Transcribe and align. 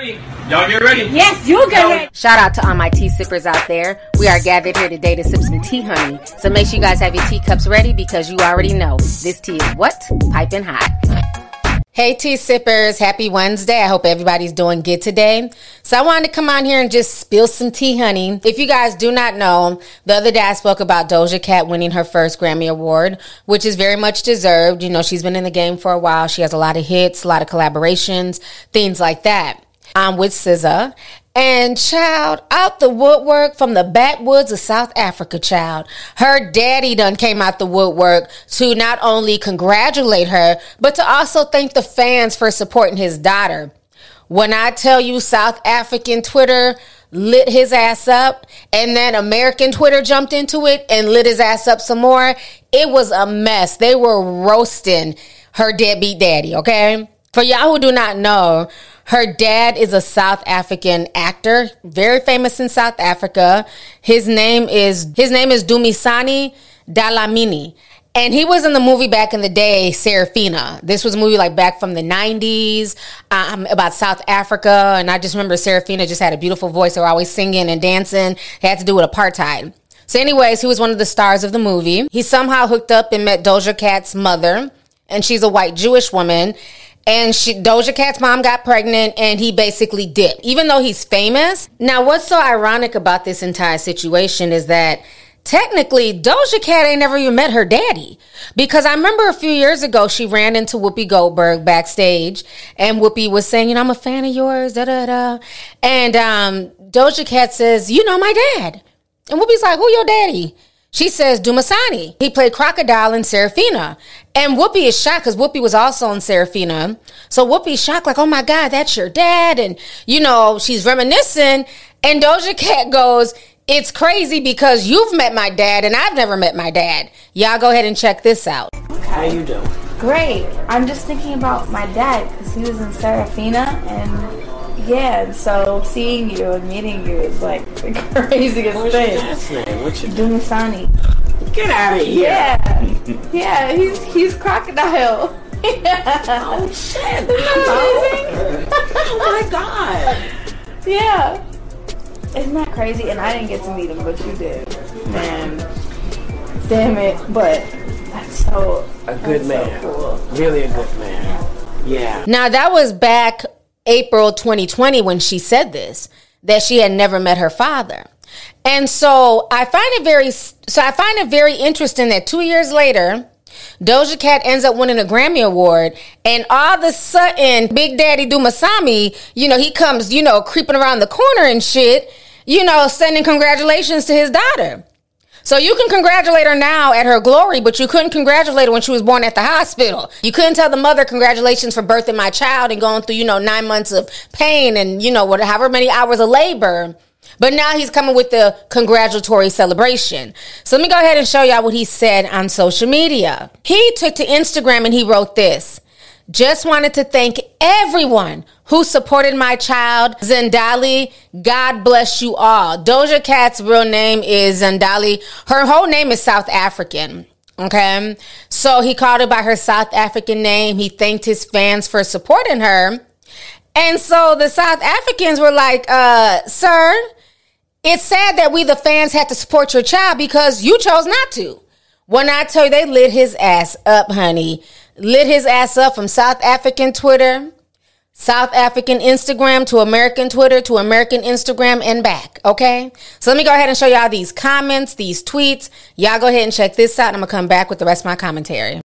ready. 0.00 0.18
Y'all 0.48 0.68
get 0.68 0.82
ready. 0.82 1.02
Yes, 1.10 1.46
you 1.46 1.68
get 1.70 1.84
ready. 1.84 2.08
Shout 2.12 2.38
out 2.38 2.54
to 2.54 2.66
all 2.66 2.74
my 2.74 2.88
tea 2.88 3.08
sippers 3.08 3.46
out 3.46 3.68
there. 3.68 4.00
We 4.18 4.28
are 4.28 4.40
gathered 4.40 4.76
here 4.76 4.88
today 4.88 5.14
to 5.16 5.24
sip 5.24 5.40
some 5.42 5.60
tea, 5.60 5.82
honey. 5.82 6.18
So 6.38 6.48
make 6.48 6.66
sure 6.66 6.76
you 6.76 6.82
guys 6.82 7.00
have 7.00 7.14
your 7.14 7.24
teacups 7.26 7.66
ready 7.66 7.92
because 7.92 8.30
you 8.30 8.38
already 8.38 8.72
know 8.72 8.96
this 8.98 9.40
tea 9.40 9.56
is 9.56 9.76
what? 9.76 10.02
Piping 10.32 10.64
hot. 10.64 10.90
Hey, 11.92 12.14
tea 12.14 12.36
sippers. 12.36 12.98
Happy 12.98 13.28
Wednesday. 13.28 13.82
I 13.82 13.88
hope 13.88 14.06
everybody's 14.06 14.52
doing 14.52 14.80
good 14.80 15.02
today. 15.02 15.50
So 15.82 15.98
I 15.98 16.02
wanted 16.02 16.26
to 16.26 16.32
come 16.32 16.48
on 16.48 16.64
here 16.64 16.80
and 16.80 16.90
just 16.90 17.18
spill 17.18 17.46
some 17.46 17.70
tea, 17.70 17.98
honey. 17.98 18.40
If 18.42 18.58
you 18.58 18.66
guys 18.66 18.94
do 18.94 19.12
not 19.12 19.34
know, 19.34 19.82
the 20.06 20.14
other 20.14 20.30
day 20.30 20.40
I 20.40 20.54
spoke 20.54 20.80
about 20.80 21.10
Doja 21.10 21.42
Cat 21.42 21.66
winning 21.66 21.90
her 21.90 22.04
first 22.04 22.40
Grammy 22.40 22.70
Award, 22.70 23.18
which 23.44 23.66
is 23.66 23.76
very 23.76 23.96
much 23.96 24.22
deserved. 24.22 24.82
You 24.82 24.88
know, 24.88 25.02
she's 25.02 25.22
been 25.22 25.36
in 25.36 25.44
the 25.44 25.50
game 25.50 25.76
for 25.76 25.92
a 25.92 25.98
while. 25.98 26.26
She 26.26 26.42
has 26.42 26.54
a 26.54 26.58
lot 26.58 26.78
of 26.78 26.86
hits, 26.86 27.24
a 27.24 27.28
lot 27.28 27.42
of 27.42 27.48
collaborations, 27.48 28.38
things 28.72 28.98
like 28.98 29.24
that. 29.24 29.62
I'm 29.94 30.16
with 30.16 30.32
SZA. 30.32 30.94
And 31.34 31.78
child, 31.78 32.42
out 32.50 32.80
the 32.80 32.88
woodwork 32.88 33.56
from 33.56 33.74
the 33.74 33.84
backwoods 33.84 34.50
of 34.50 34.58
South 34.58 34.92
Africa, 34.96 35.38
child. 35.38 35.86
Her 36.16 36.50
daddy 36.50 36.96
done 36.96 37.14
came 37.14 37.40
out 37.40 37.60
the 37.60 37.66
woodwork 37.66 38.30
to 38.48 38.74
not 38.74 38.98
only 39.00 39.38
congratulate 39.38 40.28
her, 40.28 40.56
but 40.80 40.96
to 40.96 41.08
also 41.08 41.44
thank 41.44 41.72
the 41.72 41.82
fans 41.82 42.34
for 42.34 42.50
supporting 42.50 42.96
his 42.96 43.16
daughter. 43.16 43.70
When 44.26 44.52
I 44.52 44.72
tell 44.72 45.00
you 45.00 45.20
South 45.20 45.60
African 45.64 46.22
Twitter 46.22 46.76
lit 47.12 47.48
his 47.48 47.72
ass 47.72 48.06
up 48.06 48.46
and 48.72 48.96
then 48.96 49.14
American 49.14 49.72
Twitter 49.72 50.02
jumped 50.02 50.32
into 50.32 50.66
it 50.66 50.84
and 50.88 51.08
lit 51.08 51.26
his 51.26 51.40
ass 51.40 51.66
up 51.66 51.80
some 51.80 51.98
more, 51.98 52.34
it 52.72 52.88
was 52.88 53.10
a 53.10 53.26
mess. 53.26 53.76
They 53.76 53.94
were 53.94 54.44
roasting 54.44 55.16
her 55.52 55.72
deadbeat 55.72 56.18
daddy, 56.18 56.54
okay? 56.56 57.08
For 57.32 57.42
y'all 57.42 57.72
who 57.72 57.78
do 57.78 57.92
not 57.92 58.16
know, 58.16 58.68
her 59.10 59.26
dad 59.32 59.76
is 59.76 59.92
a 59.92 60.00
South 60.00 60.40
African 60.46 61.08
actor, 61.16 61.68
very 61.82 62.20
famous 62.20 62.60
in 62.60 62.68
South 62.68 62.94
Africa. 63.00 63.66
His 64.00 64.28
name 64.28 64.68
is 64.68 65.12
his 65.16 65.32
name 65.32 65.50
is 65.50 65.64
Dumisani 65.64 66.54
Dlamini. 66.88 67.74
And 68.14 68.32
he 68.32 68.44
was 68.44 68.64
in 68.64 68.72
the 68.72 68.80
movie 68.80 69.08
back 69.08 69.34
in 69.34 69.40
the 69.40 69.48
day, 69.48 69.90
Sarafina. 69.92 70.80
This 70.82 71.02
was 71.02 71.16
a 71.16 71.18
movie 71.18 71.36
like 71.36 71.56
back 71.56 71.80
from 71.80 71.94
the 71.94 72.02
90s 72.02 72.96
um, 73.32 73.66
about 73.66 73.94
South 73.94 74.22
Africa. 74.28 74.94
And 74.96 75.10
I 75.10 75.18
just 75.18 75.34
remember 75.34 75.54
Sarafina 75.54 76.06
just 76.06 76.20
had 76.20 76.32
a 76.32 76.36
beautiful 76.36 76.68
voice. 76.68 76.94
They 76.94 77.00
were 77.00 77.06
always 77.08 77.30
singing 77.30 77.68
and 77.68 77.82
dancing. 77.82 78.32
It 78.32 78.62
had 78.62 78.78
to 78.78 78.84
do 78.84 78.94
with 78.94 79.10
apartheid. 79.10 79.74
So, 80.06 80.20
anyways, 80.20 80.60
he 80.60 80.66
was 80.68 80.78
one 80.78 80.90
of 80.90 80.98
the 80.98 81.06
stars 81.06 81.42
of 81.42 81.50
the 81.50 81.58
movie. 81.58 82.06
He 82.12 82.22
somehow 82.22 82.68
hooked 82.68 82.92
up 82.92 83.12
and 83.12 83.24
met 83.24 83.44
Doja 83.44 83.76
Cat's 83.76 84.14
mother, 84.14 84.70
and 85.08 85.24
she's 85.24 85.42
a 85.44 85.48
white 85.48 85.74
Jewish 85.74 86.12
woman 86.12 86.54
and 87.06 87.34
she, 87.34 87.54
Doja 87.54 87.94
Cat's 87.94 88.20
mom 88.20 88.42
got 88.42 88.64
pregnant 88.64 89.14
and 89.18 89.40
he 89.40 89.52
basically 89.52 90.06
dipped, 90.06 90.40
even 90.42 90.68
though 90.68 90.82
he's 90.82 91.04
famous. 91.04 91.68
Now, 91.78 92.04
what's 92.04 92.26
so 92.26 92.40
ironic 92.40 92.94
about 92.94 93.24
this 93.24 93.42
entire 93.42 93.78
situation 93.78 94.52
is 94.52 94.66
that 94.66 95.02
technically 95.44 96.12
Doja 96.12 96.60
Cat 96.62 96.86
ain't 96.86 97.00
never 97.00 97.16
even 97.16 97.34
met 97.34 97.52
her 97.52 97.64
daddy. 97.64 98.18
Because 98.54 98.84
I 98.84 98.94
remember 98.94 99.28
a 99.28 99.34
few 99.34 99.50
years 99.50 99.82
ago, 99.82 100.08
she 100.08 100.26
ran 100.26 100.56
into 100.56 100.76
Whoopi 100.76 101.08
Goldberg 101.08 101.64
backstage 101.64 102.44
and 102.76 102.98
Whoopi 102.98 103.30
was 103.30 103.46
saying, 103.46 103.68
you 103.68 103.74
know, 103.74 103.80
I'm 103.80 103.90
a 103.90 103.94
fan 103.94 104.24
of 104.24 104.34
yours, 104.34 104.74
da 104.74 104.84
da 104.84 105.06
da. 105.06 105.38
And 105.82 106.16
um, 106.16 106.68
Doja 106.90 107.26
Cat 107.26 107.54
says, 107.54 107.90
you 107.90 108.04
know, 108.04 108.18
my 108.18 108.32
dad. 108.56 108.82
And 109.30 109.40
Whoopi's 109.40 109.62
like, 109.62 109.78
who 109.78 109.90
your 109.90 110.04
daddy? 110.04 110.54
She 110.92 111.08
says 111.08 111.40
Dumisani. 111.40 112.16
He 112.18 112.30
played 112.30 112.52
Crocodile 112.52 113.14
in 113.14 113.22
Sarafina. 113.22 113.96
And 114.34 114.56
Whoopi 114.56 114.86
is 114.86 115.00
shocked 115.00 115.24
because 115.24 115.36
Whoopi 115.36 115.62
was 115.62 115.74
also 115.74 116.10
in 116.12 116.18
Sarafina. 116.18 116.98
So 117.28 117.46
Whoopi's 117.46 117.82
shocked, 117.82 118.06
like, 118.06 118.18
oh 118.18 118.26
my 118.26 118.42
God, 118.42 118.70
that's 118.70 118.96
your 118.96 119.08
dad. 119.08 119.58
And, 119.58 119.78
you 120.06 120.20
know, 120.20 120.58
she's 120.58 120.84
reminiscing. 120.84 121.64
And 122.02 122.22
Doja 122.22 122.56
Cat 122.56 122.90
goes, 122.90 123.34
it's 123.68 123.92
crazy 123.92 124.40
because 124.40 124.88
you've 124.88 125.16
met 125.16 125.32
my 125.32 125.48
dad 125.50 125.84
and 125.84 125.94
I've 125.94 126.14
never 126.14 126.36
met 126.36 126.56
my 126.56 126.70
dad. 126.70 127.10
Y'all 127.34 127.58
go 127.58 127.70
ahead 127.70 127.84
and 127.84 127.96
check 127.96 128.22
this 128.22 128.46
out. 128.48 128.70
Okay. 128.74 129.06
How 129.06 129.22
you 129.22 129.44
doing? 129.44 129.68
Great. 130.00 130.46
I'm 130.68 130.86
just 130.86 131.06
thinking 131.06 131.34
about 131.34 131.70
my 131.70 131.86
dad 131.92 132.28
because 132.30 132.54
he 132.54 132.62
was 132.62 132.80
in 132.80 132.88
Sarafina 132.90 133.66
and 133.86 134.10
yeah, 134.90 135.22
and 135.22 135.34
so 135.34 135.82
seeing 135.84 136.30
you 136.30 136.50
and 136.50 136.68
meeting 136.68 137.06
you 137.06 137.16
is 137.16 137.40
like 137.40 137.64
the 137.76 137.92
craziest 138.14 138.76
What's 138.76 138.92
thing. 138.92 139.12
your 139.12 139.20
dad's 139.20 139.50
name? 139.50 139.84
What's 139.84 140.02
your 140.02 140.12
Dumisani. 140.12 141.52
Get 141.54 141.70
out 141.70 142.00
of 142.00 142.06
here. 142.06 142.22
Yeah. 142.22 143.30
yeah, 143.32 143.72
he's 143.72 144.02
he's 144.04 144.34
crocodile. 144.34 145.38
yeah. 145.62 146.24
Oh 146.52 146.66
shit. 146.72 147.02
Isn't 147.04 147.26
that 147.28 147.54
oh. 147.68 148.66
oh 148.96 149.42
my 149.42 149.50
god. 149.50 150.32
Yeah. 150.86 151.44
Isn't 152.36 152.54
that 152.54 152.72
crazy? 152.72 153.10
And 153.10 153.20
I 153.20 153.32
didn't 153.32 153.48
get 153.48 153.62
to 153.64 153.74
meet 153.74 153.90
him, 153.90 154.02
but 154.02 154.18
you 154.24 154.34
did. 154.36 154.68
Man. 155.08 155.58
Damn 156.68 156.96
it. 156.98 157.16
But 157.32 157.64
that's 158.10 158.44
so 158.44 158.88
A 159.06 159.14
good 159.16 159.42
that's 159.42 159.48
man. 159.48 159.82
So 159.82 159.94
cool. 159.94 160.38
Really 160.38 160.62
a 160.62 160.68
good 160.74 160.98
man. 160.98 161.46
Yeah. 161.84 162.24
Now, 162.26 162.48
that 162.48 162.70
was 162.72 162.92
back 162.92 163.44
April 163.90 164.32
2020 164.32 165.02
when 165.02 165.18
she 165.18 165.38
said 165.38 165.72
this, 165.72 166.08
that 166.42 166.62
she 166.62 166.78
had 166.78 166.92
never 166.92 167.18
met 167.18 167.38
her 167.38 167.50
father. 167.50 168.06
And 168.64 168.88
so 168.88 169.48
I 169.50 169.64
find 169.64 169.88
it 169.94 170.04
very, 170.04 170.30
so 170.30 170.80
I 170.80 170.92
find 170.92 171.18
it 171.18 171.28
very 171.28 171.56
interesting 171.56 172.08
that 172.10 172.26
two 172.26 172.40
years 172.40 172.72
later, 172.72 173.26
Doja 173.82 174.18
Cat 174.18 174.42
ends 174.44 174.64
up 174.64 174.76
winning 174.76 174.98
a 174.98 175.04
Grammy 175.04 175.44
Award, 175.44 175.98
and 176.24 176.46
all 176.48 176.78
of 176.78 176.84
a 176.84 176.92
sudden, 176.92 177.74
Big 177.74 177.98
Daddy 177.98 178.26
Dumisani, 178.26 179.16
you 179.34 179.48
know, 179.48 179.58
he 179.58 179.72
comes, 179.72 180.12
you 180.14 180.22
know, 180.22 180.40
creeping 180.40 180.76
around 180.76 181.00
the 181.00 181.06
corner 181.06 181.48
and 181.48 181.62
shit, 181.62 182.08
you 182.46 182.64
know, 182.64 182.86
sending 182.88 183.24
congratulations 183.24 184.04
to 184.04 184.14
his 184.14 184.30
daughter. 184.30 184.84
So 185.42 185.56
you 185.56 185.74
can 185.74 185.88
congratulate 185.88 186.46
her 186.46 186.54
now 186.54 186.92
at 186.92 187.06
her 187.06 187.20
glory, 187.20 187.60
but 187.60 187.78
you 187.78 187.88
couldn't 187.88 188.10
congratulate 188.10 188.66
her 188.66 188.72
when 188.72 188.82
she 188.82 188.90
was 188.90 189.02
born 189.02 189.24
at 189.24 189.34
the 189.34 189.42
hospital. 189.42 190.10
You 190.22 190.32
couldn't 190.32 190.54
tell 190.54 190.70
the 190.70 190.76
mother 190.76 191.04
congratulations 191.04 191.74
for 191.74 191.82
birthing 191.82 192.16
my 192.16 192.30
child 192.30 192.70
and 192.72 192.80
going 192.80 193.02
through, 193.02 193.16
you 193.16 193.24
know, 193.24 193.38
nine 193.38 193.66
months 193.66 193.92
of 193.92 194.08
pain 194.32 194.76
and, 194.76 195.02
you 195.02 195.10
know, 195.10 195.24
whatever, 195.24 195.68
many 195.68 195.88
hours 195.88 196.20
of 196.20 196.28
labor. 196.28 196.94
But 197.38 197.54
now 197.54 197.76
he's 197.76 197.90
coming 197.90 198.14
with 198.14 198.30
the 198.30 198.54
congratulatory 198.68 199.48
celebration. 199.48 200.34
So 200.64 200.76
let 200.76 200.82
me 200.82 200.88
go 200.88 200.96
ahead 200.96 201.16
and 201.16 201.26
show 201.26 201.42
y'all 201.42 201.64
what 201.64 201.72
he 201.72 201.84
said 201.86 202.26
on 202.26 202.48
social 202.50 202.88
media. 202.88 203.50
He 203.64 203.92
took 203.96 204.14
to 204.16 204.26
Instagram 204.26 204.84
and 204.84 204.92
he 204.92 205.04
wrote 205.04 205.36
this. 205.36 205.80
Just 206.30 206.64
wanted 206.64 206.94
to 206.94 207.02
thank 207.02 207.39
everyone 207.60 208.44
who 208.64 208.84
supported 208.84 209.36
my 209.36 209.56
child, 209.56 210.16
Zendali. 210.18 211.12
God 211.42 211.82
bless 211.84 212.22
you 212.22 212.36
all. 212.36 212.82
Doja 212.82 213.22
Cat's 213.22 213.60
real 213.60 213.84
name 213.84 214.22
is 214.22 214.62
Zendali. 214.62 215.22
Her 215.48 215.66
whole 215.66 215.86
name 215.86 216.10
is 216.10 216.22
South 216.22 216.48
African. 216.48 217.26
Okay. 217.58 218.16
So 218.48 218.80
he 218.80 218.94
called 218.94 219.20
her 219.20 219.26
by 219.26 219.42
her 219.42 219.56
South 219.56 219.92
African 219.92 220.42
name. 220.42 220.78
He 220.78 220.88
thanked 220.88 221.26
his 221.26 221.44
fans 221.44 221.86
for 221.86 222.02
supporting 222.02 222.60
her. 222.60 223.00
And 223.74 224.00
so 224.00 224.34
the 224.38 224.48
South 224.48 224.82
Africans 224.82 225.38
were 225.38 225.52
like, 225.52 225.84
uh, 225.88 226.44
sir, 226.46 226.94
it's 227.84 228.02
sad 228.02 228.36
that 228.38 228.52
we, 228.52 228.64
the 228.64 228.76
fans, 228.76 229.12
had 229.12 229.28
to 229.28 229.34
support 229.34 229.74
your 229.74 229.82
child 229.82 230.18
because 230.18 230.62
you 230.62 230.78
chose 230.78 231.06
not 231.06 231.30
to. 231.32 231.60
When 232.06 232.28
I 232.28 232.44
tell 232.44 232.64
you, 232.64 232.70
they 232.70 232.86
lit 232.86 233.12
his 233.12 233.36
ass 233.36 233.76
up, 233.86 234.10
honey. 234.10 234.64
Lit 235.00 235.26
his 235.26 235.46
ass 235.46 235.78
up 235.78 235.94
from 235.94 236.08
South 236.08 236.44
African 236.44 236.92
Twitter, 236.92 237.50
South 238.12 238.52
African 238.52 238.98
Instagram 238.98 239.64
to 239.68 239.78
American 239.78 240.28
Twitter 240.28 240.60
to 240.60 240.76
American 240.76 241.22
Instagram 241.22 241.82
and 241.82 242.04
back. 242.04 242.38
Okay. 242.44 242.92
So 243.18 243.30
let 243.30 243.38
me 243.38 243.44
go 243.44 243.54
ahead 243.54 243.70
and 243.70 243.78
show 243.78 243.86
y'all 243.86 244.10
these 244.10 244.30
comments, 244.30 244.96
these 244.96 245.24
tweets. 245.24 245.70
Y'all 245.96 246.20
go 246.20 246.26
ahead 246.26 246.42
and 246.42 246.52
check 246.52 246.76
this 246.76 246.98
out. 246.98 247.08
And 247.08 247.16
I'm 247.16 247.20
going 247.20 247.28
to 247.28 247.30
come 247.30 247.48
back 247.48 247.70
with 247.70 247.78
the 247.78 247.86
rest 247.86 248.02
of 248.02 248.06
my 248.06 248.16
commentary. 248.16 248.82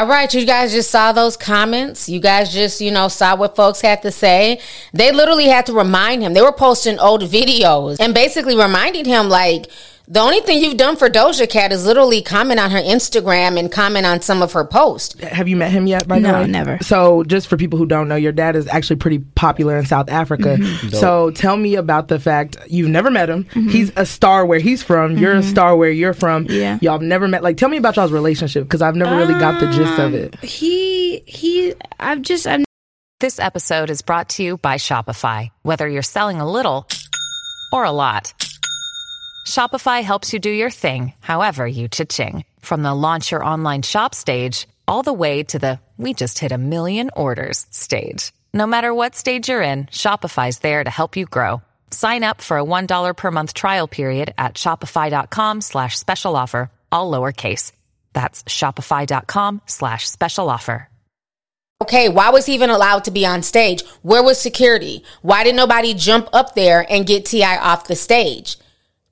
All 0.00 0.06
right, 0.06 0.32
you 0.32 0.46
guys 0.46 0.72
just 0.72 0.90
saw 0.90 1.12
those 1.12 1.36
comments. 1.36 2.08
You 2.08 2.20
guys 2.20 2.50
just, 2.50 2.80
you 2.80 2.90
know, 2.90 3.08
saw 3.08 3.36
what 3.36 3.54
folks 3.54 3.82
had 3.82 4.00
to 4.00 4.10
say. 4.10 4.58
They 4.94 5.12
literally 5.12 5.44
had 5.44 5.66
to 5.66 5.74
remind 5.74 6.22
him. 6.22 6.32
They 6.32 6.40
were 6.40 6.52
posting 6.52 6.98
old 6.98 7.20
videos 7.20 7.98
and 8.00 8.14
basically 8.14 8.56
reminding 8.56 9.04
him, 9.04 9.28
like, 9.28 9.70
the 10.10 10.18
only 10.18 10.40
thing 10.40 10.60
you've 10.60 10.76
done 10.76 10.96
for 10.96 11.08
Doja 11.08 11.48
Cat 11.48 11.70
is 11.70 11.86
literally 11.86 12.20
comment 12.20 12.58
on 12.58 12.72
her 12.72 12.80
Instagram 12.80 13.56
and 13.56 13.70
comment 13.70 14.04
on 14.04 14.20
some 14.20 14.42
of 14.42 14.52
her 14.54 14.64
posts. 14.64 15.14
Have 15.20 15.46
you 15.46 15.54
met 15.54 15.70
him 15.70 15.86
yet? 15.86 16.08
By 16.08 16.18
No, 16.18 16.32
the 16.32 16.38
way, 16.40 16.46
never. 16.48 16.78
So, 16.82 17.22
just 17.22 17.46
for 17.46 17.56
people 17.56 17.78
who 17.78 17.86
don't 17.86 18.08
know, 18.08 18.16
your 18.16 18.32
dad 18.32 18.56
is 18.56 18.66
actually 18.66 18.96
pretty 18.96 19.20
popular 19.20 19.78
in 19.78 19.86
South 19.86 20.10
Africa. 20.10 20.56
Mm-hmm. 20.58 20.88
So, 20.88 21.30
tell 21.30 21.56
me 21.56 21.76
about 21.76 22.08
the 22.08 22.18
fact 22.18 22.56
you've 22.66 22.88
never 22.88 23.08
met 23.08 23.30
him. 23.30 23.44
He's 23.52 23.92
a 23.94 24.04
star 24.04 24.44
where 24.44 24.58
he's 24.58 24.82
from. 24.82 25.16
You're 25.16 25.36
a 25.36 25.44
star 25.44 25.76
where 25.76 25.90
you're 25.90 26.12
from. 26.12 26.46
Mm-hmm. 26.46 26.54
Yeah. 26.54 26.78
y'all 26.82 26.94
have 26.94 27.02
never 27.02 27.28
met. 27.28 27.44
Like, 27.44 27.56
tell 27.56 27.68
me 27.68 27.76
about 27.76 27.94
y'all's 27.94 28.10
relationship 28.10 28.64
because 28.64 28.82
I've 28.82 28.96
never 28.96 29.16
really 29.16 29.34
got 29.34 29.60
the 29.60 29.70
gist 29.70 29.96
of 30.00 30.14
it. 30.14 30.34
He 30.42 31.22
he. 31.24 31.74
I've 32.00 32.22
just 32.22 32.48
I've 32.48 32.64
This 33.20 33.38
episode 33.38 33.90
is 33.90 34.02
brought 34.02 34.30
to 34.30 34.42
you 34.42 34.56
by 34.58 34.74
Shopify. 34.74 35.50
Whether 35.62 35.88
you're 35.88 36.02
selling 36.02 36.40
a 36.40 36.50
little 36.50 36.88
or 37.72 37.84
a 37.84 37.92
lot, 37.92 38.32
Shopify 39.50 40.04
helps 40.04 40.32
you 40.32 40.38
do 40.38 40.48
your 40.48 40.70
thing, 40.70 41.12
however 41.18 41.66
you 41.66 41.88
cha-ching. 41.88 42.44
From 42.60 42.84
the 42.84 42.94
launch 42.94 43.32
your 43.32 43.44
online 43.44 43.82
shop 43.82 44.14
stage, 44.14 44.68
all 44.86 45.02
the 45.02 45.12
way 45.12 45.42
to 45.42 45.58
the 45.58 45.80
we 45.98 46.14
just 46.14 46.38
hit 46.38 46.52
a 46.52 46.56
million 46.56 47.10
orders 47.16 47.66
stage. 47.72 48.32
No 48.54 48.68
matter 48.68 48.94
what 48.94 49.16
stage 49.16 49.48
you're 49.48 49.60
in, 49.72 49.86
Shopify's 49.86 50.60
there 50.60 50.84
to 50.84 50.90
help 50.90 51.16
you 51.16 51.26
grow. 51.26 51.62
Sign 51.90 52.22
up 52.22 52.40
for 52.40 52.58
a 52.58 52.64
$1 52.64 53.16
per 53.16 53.30
month 53.32 53.52
trial 53.52 53.88
period 53.88 54.32
at 54.38 54.54
shopify.com 54.54 55.62
slash 55.62 55.98
special 55.98 56.36
offer, 56.36 56.70
all 56.92 57.10
lowercase. 57.10 57.72
That's 58.12 58.44
shopify.com 58.44 59.62
slash 59.66 60.08
special 60.08 60.48
offer. 60.48 60.88
Okay, 61.82 62.08
why 62.08 62.30
was 62.30 62.46
he 62.46 62.54
even 62.54 62.70
allowed 62.70 63.04
to 63.04 63.10
be 63.10 63.26
on 63.26 63.42
stage? 63.42 63.82
Where 64.02 64.22
was 64.22 64.40
security? 64.40 65.02
Why 65.22 65.42
did 65.42 65.56
nobody 65.56 65.94
jump 65.94 66.28
up 66.32 66.54
there 66.54 66.86
and 66.88 67.04
get 67.06 67.24
T.I. 67.24 67.56
off 67.56 67.88
the 67.88 67.96
stage? 67.96 68.56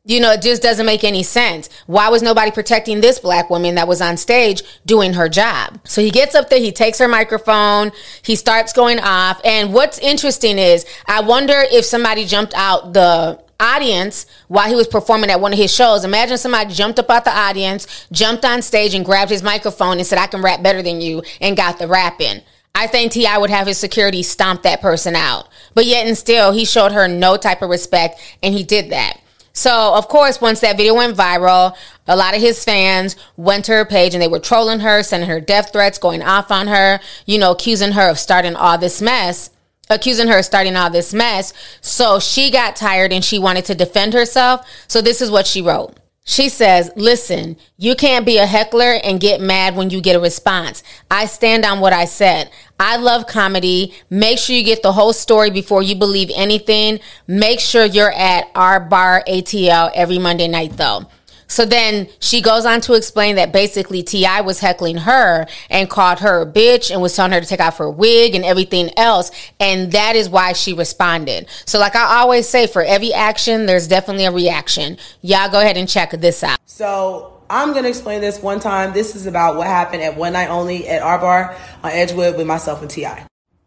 You 0.04 0.20
know, 0.20 0.32
it 0.32 0.40
just 0.40 0.62
doesn't 0.62 0.86
make 0.86 1.04
any 1.04 1.22
sense. 1.22 1.68
Why 1.86 2.08
was 2.08 2.22
nobody 2.22 2.50
protecting 2.50 3.00
this 3.00 3.18
black 3.18 3.50
woman 3.50 3.74
that 3.74 3.88
was 3.88 4.00
on 4.00 4.16
stage 4.16 4.62
doing 4.86 5.12
her 5.12 5.28
job? 5.28 5.80
So 5.84 6.00
he 6.00 6.10
gets 6.10 6.34
up 6.34 6.48
there, 6.48 6.60
he 6.60 6.72
takes 6.72 6.98
her 6.98 7.08
microphone, 7.08 7.92
he 8.22 8.34
starts 8.34 8.72
going 8.72 9.00
off. 9.00 9.40
And 9.44 9.74
what's 9.74 9.98
interesting 9.98 10.58
is, 10.58 10.86
I 11.06 11.20
wonder 11.20 11.62
if 11.70 11.84
somebody 11.84 12.24
jumped 12.24 12.54
out 12.54 12.94
the 12.94 13.38
audience 13.60 14.24
while 14.46 14.68
he 14.68 14.76
was 14.76 14.86
performing 14.86 15.30
at 15.30 15.40
one 15.40 15.52
of 15.52 15.58
his 15.58 15.74
shows. 15.74 16.04
Imagine 16.04 16.38
somebody 16.38 16.72
jumped 16.72 16.98
up 16.98 17.10
out 17.10 17.24
the 17.24 17.36
audience, 17.36 18.06
jumped 18.12 18.44
on 18.44 18.62
stage 18.62 18.94
and 18.94 19.04
grabbed 19.04 19.30
his 19.30 19.42
microphone 19.42 19.98
and 19.98 20.06
said, 20.06 20.18
I 20.18 20.26
can 20.26 20.42
rap 20.42 20.62
better 20.62 20.80
than 20.80 21.00
you, 21.00 21.22
and 21.40 21.56
got 21.56 21.78
the 21.78 21.88
rap 21.88 22.20
in. 22.20 22.42
I 22.74 22.86
think 22.86 23.12
T.I. 23.12 23.36
would 23.38 23.50
have 23.50 23.66
his 23.66 23.78
security 23.78 24.22
stomp 24.22 24.62
that 24.62 24.80
person 24.80 25.16
out. 25.16 25.48
But 25.74 25.86
yet 25.86 26.06
and 26.06 26.16
still, 26.16 26.52
he 26.52 26.64
showed 26.64 26.92
her 26.92 27.08
no 27.08 27.36
type 27.36 27.60
of 27.60 27.70
respect, 27.70 28.20
and 28.42 28.54
he 28.54 28.62
did 28.62 28.90
that. 28.90 29.20
So, 29.52 29.94
of 29.94 30.08
course, 30.08 30.40
once 30.40 30.60
that 30.60 30.76
video 30.76 30.94
went 30.94 31.16
viral, 31.16 31.76
a 32.06 32.16
lot 32.16 32.34
of 32.34 32.40
his 32.40 32.62
fans 32.64 33.16
went 33.36 33.64
to 33.66 33.72
her 33.72 33.84
page 33.84 34.14
and 34.14 34.22
they 34.22 34.28
were 34.28 34.38
trolling 34.38 34.80
her, 34.80 35.02
sending 35.02 35.28
her 35.28 35.40
death 35.40 35.72
threats, 35.72 35.98
going 35.98 36.22
off 36.22 36.50
on 36.50 36.68
her, 36.68 37.00
you 37.26 37.38
know, 37.38 37.52
accusing 37.52 37.92
her 37.92 38.08
of 38.08 38.18
starting 38.18 38.54
all 38.54 38.78
this 38.78 39.02
mess, 39.02 39.50
accusing 39.90 40.28
her 40.28 40.38
of 40.38 40.44
starting 40.44 40.76
all 40.76 40.90
this 40.90 41.12
mess. 41.12 41.52
So 41.80 42.20
she 42.20 42.50
got 42.50 42.76
tired 42.76 43.12
and 43.12 43.24
she 43.24 43.38
wanted 43.38 43.64
to 43.66 43.74
defend 43.74 44.14
herself. 44.14 44.66
So 44.86 45.00
this 45.00 45.20
is 45.20 45.30
what 45.30 45.46
she 45.46 45.62
wrote. 45.62 45.96
She 46.28 46.50
says, 46.50 46.90
Listen, 46.94 47.56
you 47.78 47.96
can't 47.96 48.26
be 48.26 48.36
a 48.36 48.44
heckler 48.44 49.00
and 49.02 49.18
get 49.18 49.40
mad 49.40 49.76
when 49.76 49.88
you 49.88 50.02
get 50.02 50.14
a 50.14 50.20
response. 50.20 50.82
I 51.10 51.24
stand 51.24 51.64
on 51.64 51.80
what 51.80 51.94
I 51.94 52.04
said. 52.04 52.50
I 52.78 52.98
love 52.98 53.26
comedy. 53.26 53.94
Make 54.10 54.38
sure 54.38 54.54
you 54.54 54.62
get 54.62 54.82
the 54.82 54.92
whole 54.92 55.14
story 55.14 55.48
before 55.48 55.82
you 55.82 55.94
believe 55.94 56.30
anything. 56.34 57.00
Make 57.26 57.60
sure 57.60 57.86
you're 57.86 58.12
at 58.12 58.50
our 58.54 58.78
bar 58.78 59.24
ATL 59.26 59.90
every 59.94 60.18
Monday 60.18 60.48
night, 60.48 60.76
though. 60.76 61.06
So 61.48 61.64
then 61.64 62.08
she 62.20 62.40
goes 62.40 62.64
on 62.64 62.80
to 62.82 62.94
explain 62.94 63.36
that 63.36 63.52
basically 63.52 64.02
T.I. 64.02 64.42
was 64.42 64.60
heckling 64.60 64.98
her 64.98 65.46
and 65.70 65.90
called 65.90 66.20
her 66.20 66.42
a 66.42 66.46
bitch 66.46 66.90
and 66.90 67.02
was 67.02 67.16
telling 67.16 67.32
her 67.32 67.40
to 67.40 67.46
take 67.46 67.60
off 67.60 67.78
her 67.78 67.90
wig 67.90 68.34
and 68.34 68.44
everything 68.44 68.90
else. 68.96 69.30
And 69.58 69.90
that 69.92 70.14
is 70.14 70.28
why 70.28 70.52
she 70.52 70.72
responded. 70.72 71.48
So, 71.64 71.78
like 71.78 71.96
I 71.96 72.20
always 72.20 72.48
say, 72.48 72.66
for 72.66 72.82
every 72.82 73.12
action, 73.12 73.66
there's 73.66 73.88
definitely 73.88 74.26
a 74.26 74.30
reaction. 74.30 74.98
Y'all 75.22 75.50
go 75.50 75.60
ahead 75.60 75.76
and 75.76 75.88
check 75.88 76.12
this 76.12 76.44
out. 76.44 76.58
So 76.66 77.42
I'm 77.50 77.72
gonna 77.72 77.88
explain 77.88 78.20
this 78.20 78.42
one 78.42 78.60
time. 78.60 78.92
This 78.92 79.16
is 79.16 79.26
about 79.26 79.56
what 79.56 79.66
happened 79.66 80.02
at 80.02 80.16
One 80.16 80.34
Night 80.34 80.50
Only 80.50 80.86
at 80.86 81.02
our 81.02 81.18
bar 81.18 81.56
on 81.82 81.90
Edgewood 81.90 82.36
with 82.36 82.46
myself 82.46 82.82
and 82.82 82.90
Ti. 82.90 83.06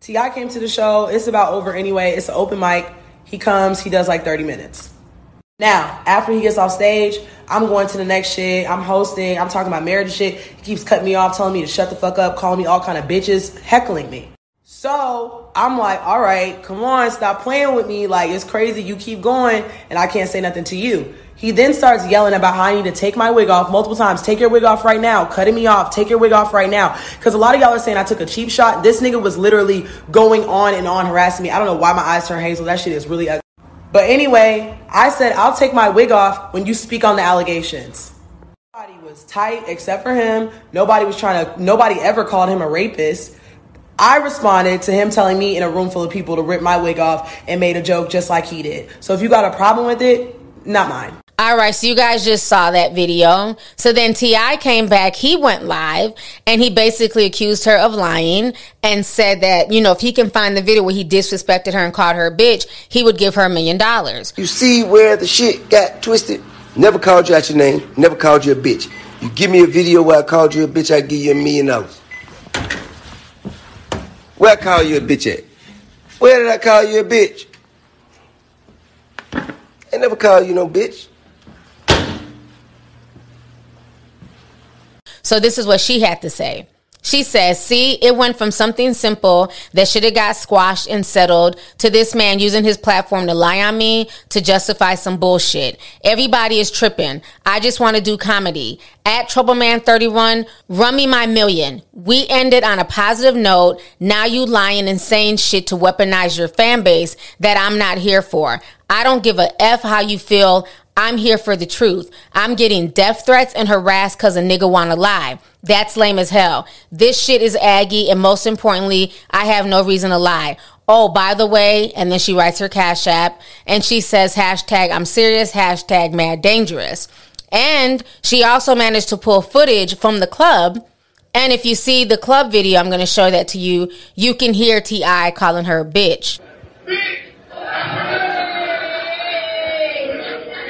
Ti 0.01 0.29
came 0.33 0.49
to 0.49 0.59
the 0.59 0.67
show. 0.67 1.07
It's 1.07 1.27
about 1.27 1.53
over 1.53 1.73
anyway. 1.73 2.11
It's 2.11 2.29
an 2.29 2.35
open 2.35 2.59
mic. 2.59 2.91
He 3.23 3.37
comes. 3.37 3.79
He 3.79 3.89
does 3.89 4.07
like 4.07 4.23
30 4.23 4.43
minutes. 4.43 4.91
Now, 5.61 6.01
after 6.07 6.31
he 6.33 6.41
gets 6.41 6.57
off 6.57 6.71
stage, 6.71 7.19
I'm 7.47 7.67
going 7.67 7.87
to 7.89 7.97
the 7.97 8.03
next 8.03 8.33
shit. 8.33 8.67
I'm 8.67 8.81
hosting. 8.81 9.37
I'm 9.37 9.47
talking 9.47 9.67
about 9.67 9.83
marriage 9.83 10.07
and 10.07 10.15
shit. 10.15 10.39
He 10.39 10.61
keeps 10.63 10.83
cutting 10.83 11.05
me 11.05 11.13
off, 11.13 11.37
telling 11.37 11.53
me 11.53 11.61
to 11.61 11.67
shut 11.67 11.91
the 11.91 11.95
fuck 11.95 12.17
up, 12.17 12.35
calling 12.35 12.57
me 12.59 12.65
all 12.65 12.79
kind 12.79 12.97
of 12.97 13.05
bitches, 13.05 13.59
heckling 13.59 14.09
me. 14.09 14.31
So 14.63 15.51
I'm 15.53 15.77
like, 15.77 16.01
all 16.01 16.19
right, 16.19 16.63
come 16.63 16.83
on, 16.83 17.11
stop 17.11 17.43
playing 17.43 17.75
with 17.75 17.85
me. 17.85 18.07
Like, 18.07 18.31
it's 18.31 18.43
crazy. 18.43 18.81
You 18.81 18.95
keep 18.95 19.21
going, 19.21 19.63
and 19.91 19.99
I 19.99 20.07
can't 20.07 20.27
say 20.27 20.41
nothing 20.41 20.63
to 20.63 20.75
you. 20.75 21.13
He 21.35 21.51
then 21.51 21.75
starts 21.75 22.07
yelling 22.07 22.33
about 22.33 22.55
how 22.55 22.63
I 22.63 22.73
need 22.73 22.85
to 22.85 22.91
take 22.91 23.15
my 23.15 23.29
wig 23.29 23.51
off 23.51 23.71
multiple 23.71 23.95
times. 23.95 24.23
Take 24.23 24.39
your 24.39 24.49
wig 24.49 24.63
off 24.63 24.83
right 24.83 24.99
now. 24.99 25.25
Cutting 25.25 25.53
me 25.53 25.67
off. 25.67 25.93
Take 25.93 26.09
your 26.09 26.17
wig 26.17 26.31
off 26.31 26.55
right 26.55 26.69
now. 26.71 26.99
Because 27.19 27.35
a 27.35 27.37
lot 27.37 27.53
of 27.53 27.61
y'all 27.61 27.69
are 27.69 27.79
saying 27.79 27.97
I 27.97 28.03
took 28.03 28.19
a 28.19 28.25
cheap 28.25 28.49
shot. 28.49 28.81
This 28.81 28.99
nigga 28.99 29.21
was 29.21 29.37
literally 29.37 29.85
going 30.09 30.43
on 30.45 30.73
and 30.73 30.87
on 30.87 31.05
harassing 31.05 31.43
me. 31.43 31.51
I 31.51 31.59
don't 31.59 31.67
know 31.67 31.75
why 31.75 31.93
my 31.93 32.01
eyes 32.01 32.27
turn 32.27 32.41
hazel. 32.41 32.65
That 32.65 32.79
shit 32.79 32.93
is 32.93 33.05
really 33.05 33.29
ugly. 33.29 33.41
But 33.91 34.09
anyway, 34.09 34.77
I 34.89 35.09
said, 35.09 35.33
I'll 35.33 35.55
take 35.55 35.73
my 35.73 35.89
wig 35.89 36.11
off 36.11 36.53
when 36.53 36.65
you 36.65 36.73
speak 36.73 37.03
on 37.03 37.17
the 37.17 37.21
allegations. 37.21 38.13
Nobody 38.73 38.97
was 39.05 39.25
tight 39.25 39.63
except 39.67 40.03
for 40.03 40.13
him. 40.13 40.49
Nobody 40.71 41.05
was 41.05 41.17
trying 41.17 41.45
to, 41.45 41.61
nobody 41.61 41.99
ever 41.99 42.23
called 42.23 42.49
him 42.49 42.61
a 42.61 42.69
rapist. 42.69 43.37
I 43.99 44.17
responded 44.17 44.81
to 44.83 44.91
him 44.91 45.09
telling 45.09 45.37
me 45.37 45.57
in 45.57 45.63
a 45.63 45.69
room 45.69 45.89
full 45.89 46.03
of 46.03 46.11
people 46.11 46.37
to 46.37 46.41
rip 46.41 46.61
my 46.61 46.77
wig 46.77 46.99
off 46.99 47.37
and 47.47 47.59
made 47.59 47.75
a 47.75 47.81
joke 47.81 48.09
just 48.09 48.29
like 48.29 48.45
he 48.45 48.63
did. 48.63 48.89
So 49.01 49.13
if 49.13 49.21
you 49.21 49.29
got 49.29 49.53
a 49.53 49.55
problem 49.55 49.85
with 49.87 50.01
it, 50.01 50.39
not 50.65 50.89
mine. 50.89 51.13
All 51.41 51.57
right, 51.57 51.73
so 51.73 51.87
you 51.87 51.95
guys 51.95 52.23
just 52.23 52.45
saw 52.45 52.69
that 52.69 52.93
video. 52.93 53.57
So 53.75 53.93
then 53.93 54.13
T.I. 54.13 54.57
came 54.57 54.87
back, 54.87 55.15
he 55.15 55.35
went 55.35 55.65
live, 55.65 56.13
and 56.45 56.61
he 56.61 56.69
basically 56.69 57.25
accused 57.25 57.65
her 57.65 57.75
of 57.79 57.95
lying 57.95 58.53
and 58.83 59.03
said 59.03 59.41
that, 59.41 59.71
you 59.71 59.81
know, 59.81 59.91
if 59.91 60.01
he 60.01 60.13
can 60.13 60.29
find 60.29 60.55
the 60.55 60.61
video 60.61 60.83
where 60.83 60.93
he 60.93 61.03
disrespected 61.03 61.73
her 61.73 61.79
and 61.79 61.95
called 61.95 62.15
her 62.15 62.27
a 62.27 62.37
bitch, 62.37 62.67
he 62.89 63.01
would 63.01 63.17
give 63.17 63.33
her 63.33 63.41
a 63.41 63.49
million 63.49 63.79
dollars. 63.79 64.33
You 64.37 64.45
see 64.45 64.83
where 64.83 65.17
the 65.17 65.25
shit 65.25 65.67
got 65.71 66.03
twisted? 66.03 66.43
Never 66.75 66.99
called 66.99 67.27
you 67.27 67.33
out 67.33 67.49
your 67.49 67.57
name, 67.57 67.91
never 67.97 68.15
called 68.15 68.45
you 68.45 68.51
a 68.51 68.55
bitch. 68.55 68.87
You 69.19 69.31
give 69.31 69.49
me 69.49 69.63
a 69.63 69.67
video 69.67 70.03
where 70.03 70.19
I 70.19 70.21
called 70.21 70.53
you 70.53 70.65
a 70.65 70.67
bitch, 70.67 70.93
I 70.93 71.01
give 71.01 71.21
you 71.21 71.31
a 71.31 71.33
million 71.33 71.65
dollars. 71.65 71.97
Where 74.37 74.51
I 74.51 74.57
call 74.57 74.83
you 74.83 74.97
a 74.97 75.01
bitch 75.01 75.25
at? 75.25 75.43
Where 76.19 76.37
did 76.37 76.51
I 76.51 76.59
call 76.59 76.83
you 76.83 76.99
a 76.99 77.03
bitch? 77.03 77.47
I 79.33 79.97
never 79.97 80.15
called 80.15 80.45
you 80.45 80.53
no 80.53 80.69
bitch. 80.69 81.07
So 85.31 85.39
this 85.39 85.57
is 85.57 85.65
what 85.65 85.79
she 85.79 86.01
had 86.01 86.21
to 86.23 86.29
say. 86.29 86.67
She 87.03 87.23
says, 87.23 87.63
see, 87.63 87.93
it 87.93 88.17
went 88.17 88.37
from 88.37 88.51
something 88.51 88.93
simple 88.93 89.49
that 89.71 89.87
should 89.87 90.03
have 90.03 90.13
got 90.13 90.35
squashed 90.35 90.89
and 90.89 91.05
settled 91.05 91.57
to 91.77 91.89
this 91.89 92.13
man 92.13 92.39
using 92.39 92.65
his 92.65 92.77
platform 92.77 93.27
to 93.27 93.33
lie 93.33 93.61
on 93.61 93.77
me 93.77 94.09
to 94.27 94.41
justify 94.41 94.95
some 94.95 95.17
bullshit. 95.17 95.79
Everybody 96.03 96.59
is 96.59 96.69
tripping. 96.69 97.21
I 97.45 97.61
just 97.61 97.79
want 97.79 97.95
to 97.95 98.03
do 98.03 98.17
comedy. 98.17 98.81
At 99.05 99.29
Troubleman31, 99.29 100.47
run 100.67 100.95
me 100.97 101.07
my 101.07 101.27
million. 101.27 101.81
We 101.93 102.27
ended 102.27 102.65
on 102.65 102.79
a 102.79 102.85
positive 102.85 103.41
note. 103.41 103.81
Now 104.01 104.25
you 104.25 104.45
lying 104.45 104.89
and 104.89 104.99
saying 104.99 105.37
shit 105.37 105.65
to 105.67 105.77
weaponize 105.77 106.37
your 106.37 106.49
fan 106.49 106.83
base 106.83 107.15
that 107.39 107.55
I'm 107.55 107.77
not 107.77 107.99
here 107.99 108.21
for. 108.21 108.61
I 108.89 109.05
don't 109.05 109.23
give 109.23 109.39
a 109.39 109.49
F 109.61 109.83
how 109.83 110.01
you 110.01 110.19
feel. 110.19 110.67
I'm 110.97 111.17
here 111.17 111.37
for 111.37 111.55
the 111.55 111.65
truth. 111.65 112.11
I'm 112.33 112.55
getting 112.55 112.89
death 112.89 113.25
threats 113.25 113.53
and 113.53 113.69
harassed 113.69 114.17
because 114.17 114.35
a 114.35 114.41
nigga 114.41 114.69
wanna 114.69 114.95
lie. 114.95 115.39
That's 115.63 115.95
lame 115.95 116.19
as 116.19 116.29
hell. 116.29 116.67
This 116.91 117.19
shit 117.19 117.41
is 117.41 117.55
aggy, 117.55 118.09
and 118.09 118.19
most 118.19 118.45
importantly, 118.45 119.13
I 119.29 119.45
have 119.45 119.65
no 119.65 119.83
reason 119.83 120.09
to 120.09 120.17
lie. 120.17 120.57
Oh, 120.87 121.07
by 121.07 121.33
the 121.33 121.45
way, 121.45 121.91
and 121.93 122.11
then 122.11 122.19
she 122.19 122.33
writes 122.33 122.59
her 122.59 122.67
Cash 122.67 123.07
App 123.07 123.39
and 123.65 123.81
she 123.81 124.01
says 124.01 124.35
hashtag 124.35 124.91
I'm 124.91 125.05
serious, 125.05 125.53
hashtag 125.53 126.11
mad 126.11 126.41
dangerous. 126.41 127.07
And 127.49 128.03
she 128.21 128.43
also 128.43 128.75
managed 128.75 129.07
to 129.09 129.17
pull 129.17 129.41
footage 129.41 129.95
from 129.97 130.19
the 130.19 130.27
club. 130.27 130.85
And 131.33 131.53
if 131.53 131.65
you 131.65 131.75
see 131.75 132.03
the 132.03 132.17
club 132.17 132.51
video, 132.51 132.79
I'm 132.79 132.89
gonna 132.89 133.05
show 133.05 133.31
that 133.31 133.47
to 133.49 133.57
you. 133.57 133.89
You 134.15 134.35
can 134.35 134.53
hear 134.53 134.81
T.I. 134.81 135.31
calling 135.31 135.63
her 135.65 135.79
a 135.79 135.85
bitch. 135.85 136.39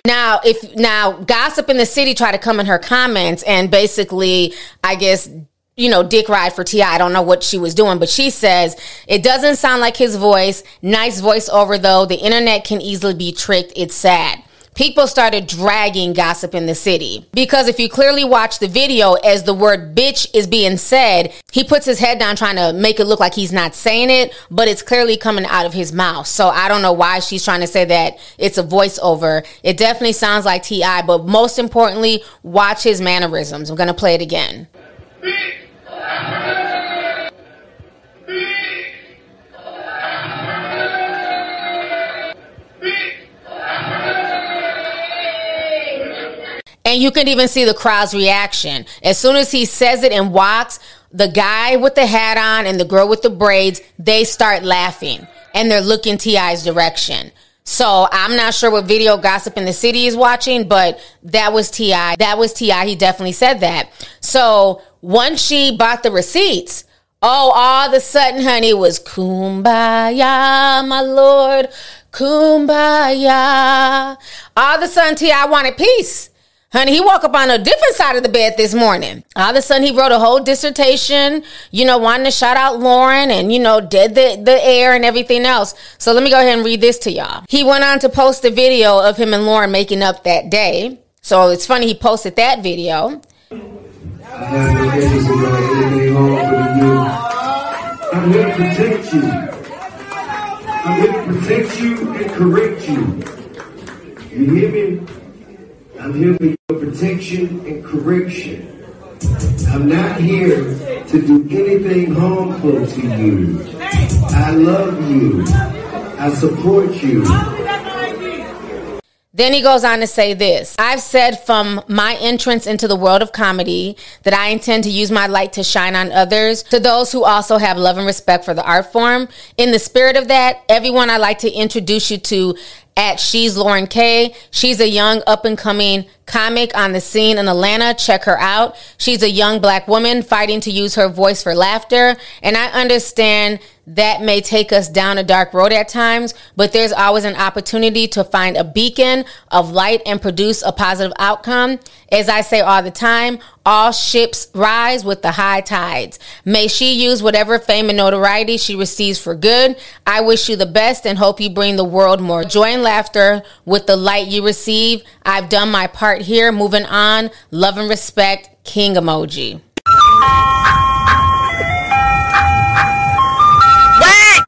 Now, 0.06 0.40
if 0.44 0.76
now 0.76 1.14
gossip 1.14 1.70
in 1.70 1.78
the 1.78 1.86
city 1.86 2.14
try 2.14 2.32
to 2.32 2.38
come 2.38 2.60
in 2.60 2.66
her 2.66 2.80
comments 2.80 3.44
and 3.44 3.70
basically, 3.70 4.54
I 4.84 4.96
guess, 4.96 5.30
you 5.78 5.90
know, 5.90 6.04
dick 6.04 6.28
ride 6.28 6.54
for 6.54 6.64
T.I. 6.64 6.96
I 6.96 6.98
don't 6.98 7.14
know 7.14 7.22
what 7.22 7.44
she 7.44 7.58
was 7.58 7.76
doing, 7.76 8.00
but 8.00 8.10
she 8.10 8.30
says 8.30 8.76
it 9.08 9.24
doesn't 9.24 9.58
sound 9.58 9.82
like 9.82 9.98
his 9.98 10.16
voice. 10.16 10.64
Nice 10.82 11.22
voiceover 11.22 11.80
though. 11.82 12.06
The 12.06 12.16
internet 12.16 12.66
can 12.66 12.82
easily 12.82 13.14
be 13.14 13.32
tricked. 13.32 13.74
It's 13.76 13.96
sad 13.96 14.44
people 14.82 15.06
started 15.06 15.46
dragging 15.46 16.12
gossip 16.12 16.56
in 16.56 16.66
the 16.66 16.74
city. 16.74 17.24
Because 17.34 17.68
if 17.68 17.80
you 17.80 17.88
clearly 17.88 18.24
watch 18.24 18.58
the 18.58 18.68
video, 18.68 19.14
as 19.14 19.44
the 19.44 19.54
word 19.54 19.96
bitch 19.96 20.28
is 20.34 20.48
being 20.48 20.76
said, 20.76 21.32
he 21.52 21.64
puts 21.64 21.86
his 21.86 22.00
head 22.00 22.18
down 22.18 22.36
trying 22.36 22.56
to 22.56 22.74
make 22.74 23.00
it 23.00 23.06
look 23.06 23.20
like 23.20 23.36
he's 23.36 23.52
not 23.52 23.76
saying 23.76 24.10
it, 24.10 24.34
but 24.50 24.68
it's 24.68 24.82
clearly 24.82 25.18
coming 25.18 25.46
out 25.46 25.68
of 25.68 25.74
his 25.74 25.94
mouth. 25.94 26.26
So 26.26 26.48
I 26.48 26.68
don't 26.68 26.82
know 26.82 26.94
why 26.94 27.20
she's 27.20 27.46
trying 27.46 27.60
to 27.60 27.68
say 27.68 27.86
that 27.86 28.18
it's 28.40 28.58
a 28.58 28.64
voiceover. 28.64 29.46
It 29.62 29.78
definitely 29.78 30.14
sounds 30.14 30.46
like 30.46 30.64
T.I., 30.64 31.04
but 31.04 31.28
most 31.28 31.60
importantly, 31.60 32.24
watch 32.42 32.82
his 32.82 33.00
mannerisms. 33.00 33.70
I'm 33.70 33.76
going 33.76 33.86
to 33.86 33.94
play 33.94 34.16
it 34.16 34.22
again. 34.24 34.68
And 46.92 47.02
you 47.02 47.10
can 47.10 47.30
even 47.30 47.48
see 47.48 47.64
the 47.64 47.74
crowd's 47.74 48.14
reaction. 48.14 48.86
As 49.02 49.18
soon 49.18 49.38
as 49.38 49.50
he 49.50 49.64
says 49.64 50.04
it 50.04 50.12
and 50.12 50.34
walks, 50.34 50.78
the 51.14 51.30
guy 51.30 51.78
with 51.78 51.96
the 51.96 52.06
hat 52.06 52.38
on 52.38 52.66
and 52.66 52.78
the 52.78 52.84
girl 52.84 53.08
with 53.08 53.22
the 53.22 53.30
braids, 53.30 53.80
they 53.98 54.26
start 54.26 54.64
laughing 54.64 55.26
and 55.54 55.72
they're 55.72 55.80
looking 55.80 56.18
T.I.'s 56.18 56.66
direction. 56.66 57.32
So 57.64 58.10
I'm 58.12 58.36
not 58.36 58.54
sure 58.54 58.70
what 58.70 58.84
video 58.84 59.16
gossip 59.16 59.56
in 59.56 59.64
the 59.64 59.72
city 59.72 60.06
is 60.06 60.18
watching, 60.18 60.68
but 60.68 61.00
that 61.24 61.54
was 61.54 61.72
T.I. 61.72 62.18
That 62.18 62.38
was 62.38 62.52
T.I. 62.52 62.86
He 62.88 62.98
definitely 62.98 63.32
said 63.32 63.62
that. 63.62 63.90
So 64.20 64.82
once 65.00 65.42
she 65.42 65.78
bought 65.78 66.04
the 66.04 66.12
receipts, 66.12 66.84
oh, 67.22 67.54
all 67.56 67.88
of 67.88 67.94
a 67.94 68.02
sudden, 68.02 68.42
honey, 68.42 68.74
was 68.74 69.00
kumbaya, 69.00 70.86
my 70.86 71.00
lord, 71.00 71.70
kumbaya. 72.12 73.38
All 74.58 74.78
of 74.78 74.84
a 74.84 74.88
sudden, 74.90 75.16
T.I. 75.16 75.46
wanted 75.46 75.78
peace. 75.78 76.31
Honey, 76.74 76.94
he 76.94 77.02
woke 77.02 77.26
up 77.26 77.34
on 77.34 77.50
a 77.50 77.58
different 77.58 77.96
side 77.96 78.16
of 78.16 78.24
the 78.24 78.30
bed 78.30 78.54
this 78.56 78.74
morning. 78.74 79.26
All 79.36 79.50
of 79.50 79.58
a 79.58 79.62
sudden, 79.62 79.84
he 79.84 79.92
wrote 79.92 80.14
a 80.14 80.20
whole 80.20 80.42
dissertation, 80.42 81.44
you 81.72 81.84
know, 81.84 81.98
wanting 81.98 82.24
to 82.24 82.32
shout 82.32 82.56
out 82.56 82.80
Lauren 82.80 83.30
and, 83.30 83.52
you 83.52 83.60
know, 83.60 83.82
did 83.82 84.16
the, 84.16 84.42
the 84.42 84.66
air 84.66 84.96
and 84.96 85.04
everything 85.04 85.44
else. 85.44 85.76
So 85.98 86.14
let 86.14 86.24
me 86.24 86.30
go 86.30 86.40
ahead 86.40 86.56
and 86.56 86.66
read 86.66 86.80
this 86.80 86.98
to 87.00 87.12
y'all. 87.12 87.44
He 87.50 87.66
went 87.66 87.84
on 87.84 88.00
to 88.00 88.08
post 88.08 88.46
a 88.46 88.50
video 88.50 89.00
of 89.00 89.18
him 89.18 89.34
and 89.34 89.46
Lauren 89.46 89.70
making 89.70 90.02
up 90.02 90.24
that 90.24 90.50
day. 90.50 90.98
So 91.22 91.50
it's 91.50 91.66
funny 91.66 91.88
he 91.88 91.94
posted 91.94 92.38
that 92.38 92.64
video. 92.64 93.20
I'm 94.32 94.80
here 98.32 98.46
to 98.46 98.52
protect 98.56 99.14
you. 99.14 99.24
I'm 100.84 101.02
here 101.02 101.12
to 101.12 101.24
protect 101.34 101.82
you 101.82 102.14
and 102.14 102.32
correct 102.32 102.88
you. 102.88 103.22
You 104.32 104.46
hear 104.56 104.72
me? 104.72 105.02
I'm 106.02 106.16
here 106.16 106.36
for 106.36 106.46
your 106.46 106.80
protection 106.80 107.64
and 107.68 107.86
correction. 107.86 108.84
I'm 109.70 109.88
not 109.88 110.20
here 110.20 110.64
to 111.06 111.22
do 111.22 111.48
anything 111.52 112.16
harmful 112.16 112.88
to 112.88 113.02
you. 113.02 113.64
I 113.80 114.50
love 114.50 115.12
you. 115.12 115.46
I 116.18 116.34
support 116.34 117.04
you. 117.04 117.24
Then 119.34 119.54
he 119.54 119.62
goes 119.62 119.86
on 119.86 120.02
to 120.02 120.08
say 120.08 120.34
this 120.34 120.76
I've 120.78 121.00
said 121.00 121.44
from 121.46 121.82
my 121.88 122.18
entrance 122.20 122.68
into 122.68 122.88
the 122.88 122.98
world 122.98 123.22
of 123.22 123.32
comedy 123.32 123.96
that 124.24 124.34
I 124.34 124.50
intend 124.50 124.84
to 124.84 124.90
use 124.90 125.10
my 125.10 125.28
light 125.28 125.54
to 125.54 125.64
shine 125.64 125.96
on 125.96 126.12
others, 126.12 126.64
to 126.64 126.80
those 126.80 127.12
who 127.12 127.24
also 127.24 127.58
have 127.58 127.78
love 127.78 127.98
and 127.98 128.06
respect 128.06 128.44
for 128.44 128.54
the 128.54 128.64
art 128.64 128.92
form. 128.92 129.30
In 129.56 129.72
the 129.72 129.80
spirit 129.80 130.18
of 130.18 130.28
that, 130.28 130.58
everyone 130.68 131.10
I'd 131.10 131.18
like 131.18 131.40
to 131.40 131.50
introduce 131.50 132.12
you 132.12 132.18
to 132.18 132.56
at 132.98 133.20
She's 133.20 133.58
Lauren 133.58 133.88
K. 133.88 134.36
She's 134.52 134.80
a 134.80 134.88
young 134.88 135.22
up 135.28 135.46
and 135.46 135.58
coming 135.58 136.06
comic 136.32 136.76
on 136.76 136.94
the 136.94 137.02
scene 137.02 137.38
in 137.38 137.48
Atlanta. 137.48 137.94
Check 137.94 138.24
her 138.24 138.40
out. 138.40 138.76
She's 138.98 139.22
a 139.22 139.30
young 139.30 139.60
black 139.60 139.88
woman 139.88 140.24
fighting 140.24 140.62
to 140.62 140.72
use 140.72 140.96
her 140.96 141.10
voice 141.10 141.44
for 141.44 141.54
laughter. 141.54 142.16
And 142.42 142.56
I 142.56 142.68
understand 142.68 143.60
that 143.88 144.22
may 144.22 144.42
take 144.42 144.72
us 144.72 144.88
down 144.88 145.18
a 145.18 145.24
dark 145.24 145.54
road 145.54 145.74
at 145.74 145.90
times, 145.90 146.34
but 146.56 146.72
there's 146.72 146.94
always 146.94 147.26
an 147.26 147.36
opportunity 147.36 148.08
to 148.08 148.24
find 148.24 148.56
a 148.56 148.64
beacon 148.64 149.26
of 149.50 149.72
light 149.72 150.02
and 150.06 150.22
produce 150.22 150.62
a 150.62 150.72
positive 150.72 151.14
outcome. 151.18 151.80
As 152.12 152.30
I 152.30 152.42
say 152.42 152.62
all 152.62 152.84
the 152.84 152.92
time, 152.92 153.40
all 153.66 153.92
ships 153.92 154.48
rise 154.54 155.04
with 155.04 155.22
the 155.22 155.32
high 155.32 155.62
tides. 155.62 156.20
May 156.46 156.68
she 156.68 156.94
use 156.94 157.24
whatever 157.24 157.60
fame 157.60 157.90
and 157.90 157.98
notoriety 157.98 158.58
she 158.58 158.76
receives 158.76 159.20
for 159.20 159.36
good. 159.36 159.78
I 160.06 160.22
wish 160.22 160.48
you 160.48 160.56
the 160.56 160.66
best 160.66 161.06
and 161.06 161.18
hope 161.18 161.42
you 161.42 161.50
bring 161.50 161.76
the 161.76 161.84
world 161.84 162.22
more 162.22 162.44
joy 162.44 162.70
and 162.70 162.84
laughter 162.84 163.44
with 163.66 163.88
the 163.88 163.96
light 163.96 164.28
you 164.28 164.46
receive. 164.46 165.04
I've 165.24 165.50
done 165.50 165.72
my 165.72 165.88
part 165.88 166.21
here. 166.22 166.52
Moving 166.52 166.86
on. 166.86 167.32
Love 167.52 167.78
and 167.78 167.90
respect. 167.90 168.50
King 168.64 168.96
emoji. 168.96 169.62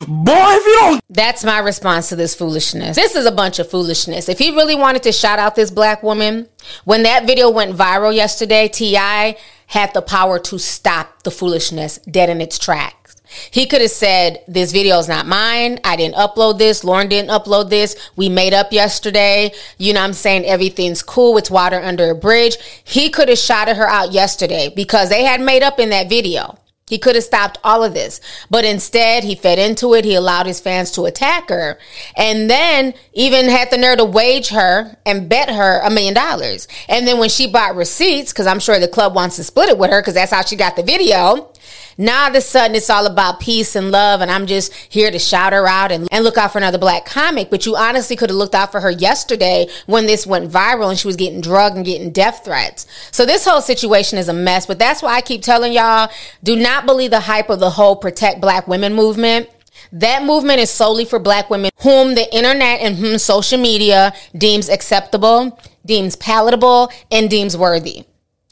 Boy, 0.08 0.34
if 0.36 0.66
you 0.66 0.74
don't. 0.80 1.02
That's 1.10 1.44
my 1.44 1.60
response 1.60 2.10
to 2.10 2.16
this 2.16 2.36
foolishness. 2.36 2.96
This 2.96 3.16
is 3.16 3.26
a 3.26 3.32
bunch 3.32 3.60
of 3.60 3.70
foolishness. 3.70 4.30
If 4.30 4.40
he 4.40 4.52
really 4.52 4.76
wanted 4.76 5.04
to 5.04 5.12
shout 5.12 5.40
out 5.40 5.56
this 5.56 5.72
black 5.72 6.04
woman, 6.04 6.48
when 6.86 7.04
that 7.04 7.26
video 7.26 7.50
went 7.50 7.76
viral 7.76 8.14
yesterday, 8.14 8.68
T.I. 8.68 9.38
had 9.68 9.94
the 9.94 10.02
power 10.02 10.40
to 10.40 10.58
stop 10.60 11.24
the 11.24 11.32
foolishness 11.32 11.98
dead 12.10 12.30
in 12.30 12.42
its 12.42 12.58
tracks. 12.58 13.03
He 13.52 13.66
could 13.66 13.82
have 13.82 13.92
said, 13.92 14.44
This 14.48 14.72
video 14.72 15.00
is 15.00 15.08
not 15.08 15.26
mine. 15.26 15.80
I 15.84 15.96
didn't 15.96 16.16
upload 16.16 16.58
this. 16.58 16.84
Lauren 16.84 17.08
didn't 17.08 17.32
upload 17.32 17.70
this. 17.70 17.96
We 18.16 18.30
made 18.30 18.54
up 18.54 18.72
yesterday. 18.72 19.52
You 19.78 19.94
know 19.94 20.02
I'm 20.02 20.14
saying? 20.14 20.46
Everything's 20.46 21.02
cool. 21.02 21.38
It's 21.38 21.52
water 21.52 21.80
under 21.80 22.12
a 22.12 22.16
bridge. 22.16 22.58
He 22.84 23.10
could 23.10 23.30
have 23.30 23.38
shouted 23.38 23.78
her 23.78 23.88
out 23.88 24.12
yesterday 24.12 24.72
because 24.76 25.10
they 25.10 25.24
had 25.24 25.42
made 25.42 25.64
up 25.64 25.80
in 25.80 25.90
that 25.90 26.10
video. 26.10 26.58
He 26.94 26.98
could 27.00 27.16
have 27.16 27.24
stopped 27.24 27.60
all 27.64 27.84
of 27.84 27.94
this, 27.94 28.20
but 28.50 28.66
instead 28.66 29.24
he 29.24 29.36
fed 29.36 29.58
into 29.58 29.94
it. 29.94 30.04
He 30.04 30.16
allowed 30.16 30.48
his 30.48 30.60
fans 30.60 30.92
to 30.92 31.06
attack 31.06 31.48
her 31.48 31.80
and 32.18 32.50
then 32.50 32.94
even 33.14 33.48
had 33.48 33.72
the 33.72 33.78
nerve 33.78 34.00
to 34.00 34.06
wage 34.06 34.50
her 34.50 34.98
and 35.06 35.30
bet 35.30 35.50
her 35.50 35.80
a 35.80 35.90
million 35.90 36.14
dollars. 36.14 36.68
And 36.90 37.08
then 37.08 37.20
when 37.20 37.30
she 37.30 37.48
bought 37.48 37.78
receipts, 37.78 38.34
because 38.34 38.48
I'm 38.48 38.60
sure 38.60 38.80
the 38.80 38.90
club 38.90 39.16
wants 39.16 39.38
to 39.38 39.46
split 39.46 39.70
it 39.70 39.78
with 39.78 39.92
her 39.92 40.02
because 40.02 40.14
that's 40.14 40.32
how 40.32 40.44
she 40.44 40.58
got 40.58 40.76
the 40.76 40.84
video, 40.84 41.53
now 41.98 42.24
all 42.24 42.30
of 42.30 42.36
a 42.36 42.42
sudden 42.42 42.76
it's 42.76 42.90
all 42.90 43.06
about 43.06 43.40
peace 43.40 43.76
and 43.76 43.92
love, 43.92 44.22
and 44.22 44.32
I'm 44.32 44.48
just 44.48 44.74
here 44.74 45.12
to 45.12 45.20
shout 45.20 45.54
her 45.54 45.68
out 45.68 45.92
and, 45.92 46.08
and 46.12 46.24
look 46.24 46.38
out 46.38 46.52
for 46.52 46.58
another 46.58 46.78
black 46.78 47.06
comic. 47.06 47.50
But 47.50 47.66
you 47.66 47.76
honestly 47.76 48.16
could 48.16 48.30
have 48.30 48.38
looked 48.38 48.56
out 48.56 48.72
for 48.72 48.80
her 48.80 48.92
yesterday 48.92 49.68
when 49.86 50.06
this 50.06 50.26
went 50.26 50.52
viral 50.52 50.90
and 50.90 50.98
she 50.98 51.08
was 51.08 51.16
getting 51.16 51.42
drugged 51.42 51.76
and 51.76 51.86
getting 51.86 52.12
death 52.12 52.44
threats. 52.46 52.88
So 53.12 53.26
this 53.26 53.46
whole 53.46 53.62
situation 53.62 54.18
is 54.18 54.30
a 54.30 54.34
mess, 54.34 54.66
but 54.66 54.80
that's 54.80 55.02
why 55.02 55.14
I 55.16 55.22
keep 55.22 55.42
telling 55.42 55.74
y'all 55.74 56.10
do 56.44 56.56
not 56.56 56.86
believe 56.86 57.12
the 57.12 57.20
hype 57.22 57.50
of 57.50 57.60
the 57.60 57.70
whole 57.70 57.96
protect 57.96 58.42
black 58.42 58.68
women 58.68 58.94
movement. 58.94 59.50
That 59.92 60.24
movement 60.24 60.60
is 60.60 60.72
solely 60.72 61.06
for 61.06 61.20
black 61.20 61.50
women 61.50 61.72
whom 61.82 62.16
the 62.16 62.34
internet 62.36 62.82
and 62.82 62.96
whom 62.96 63.18
social 63.18 63.60
media 63.60 64.14
deems 64.36 64.70
acceptable, 64.70 65.60
deems 65.86 66.16
palatable, 66.16 66.92
and 67.12 67.30
deems 67.30 67.56
worthy. 67.56 68.06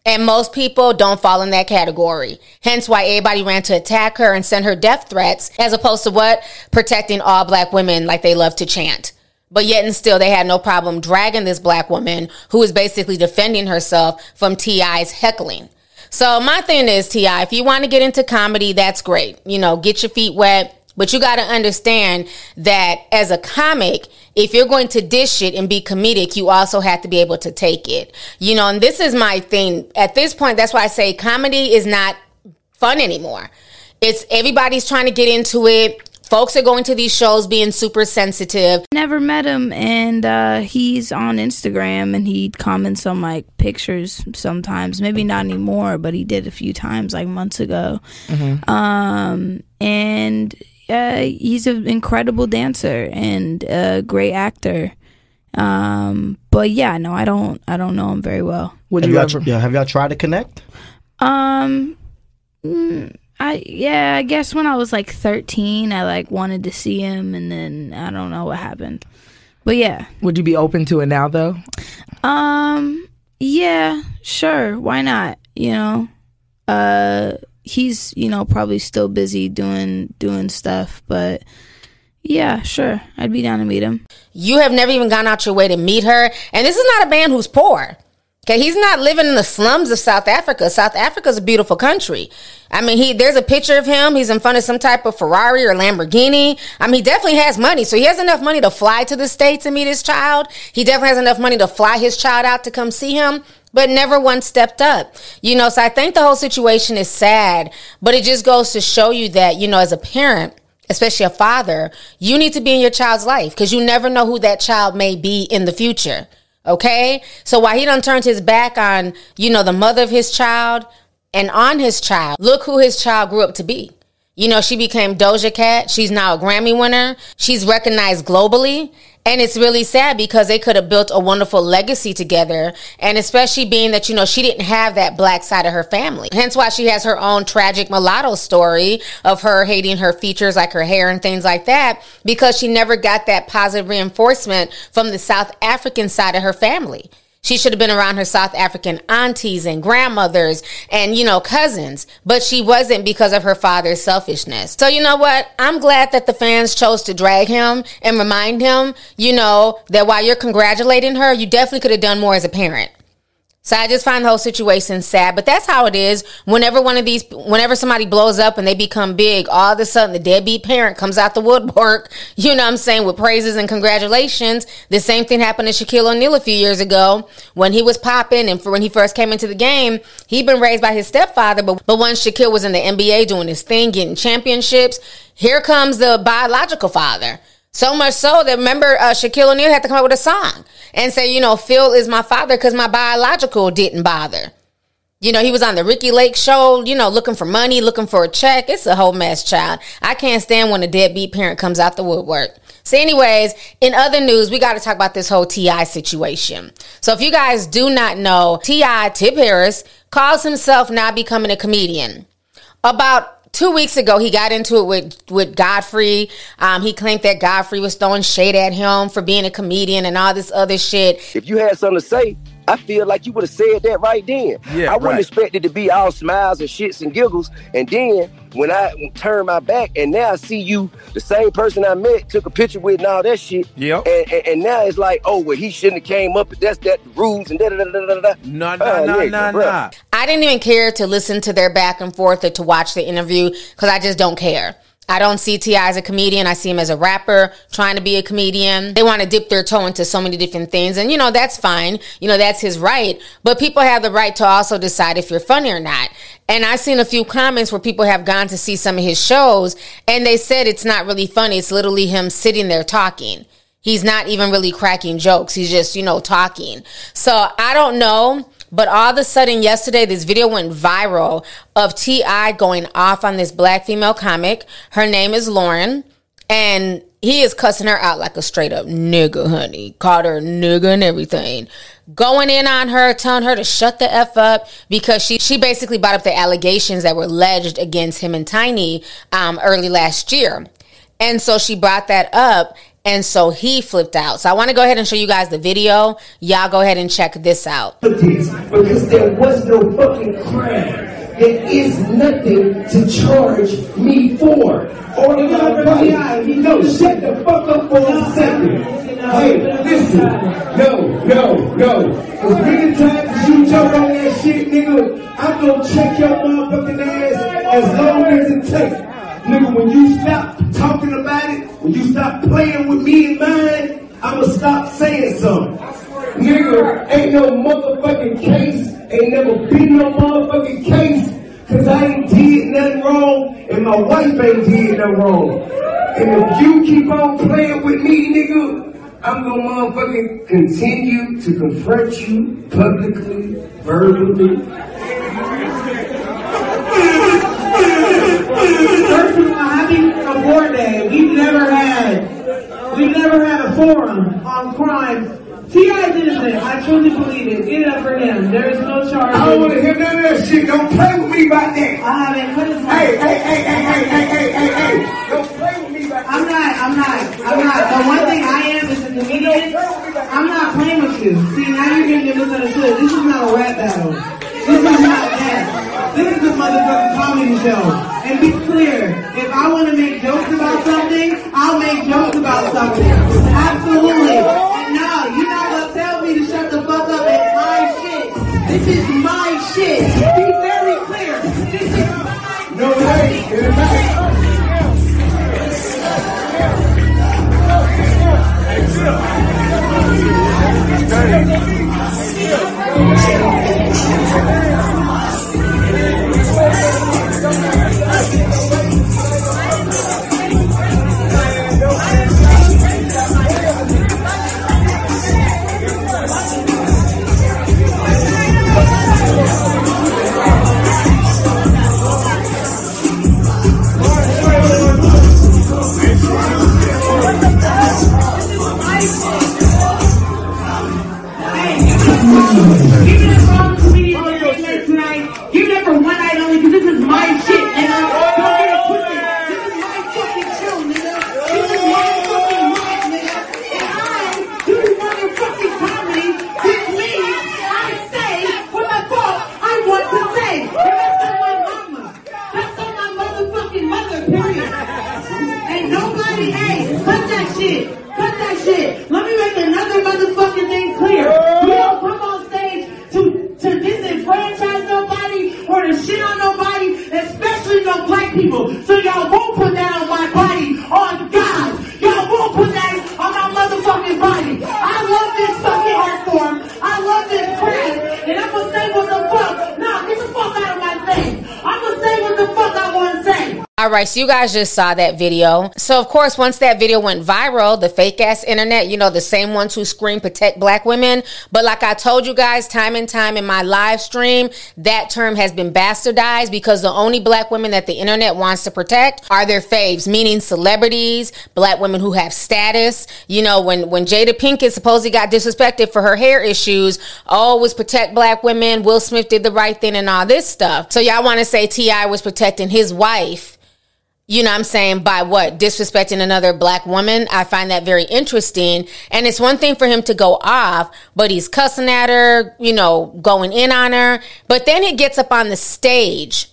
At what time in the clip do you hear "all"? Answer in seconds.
7.22-7.46, 169.50-169.74, 220.18-220.34, 225.92-226.10, 233.08-233.24, 268.88-269.12, 305.18-305.40, 349.48-349.58, 510.10-510.26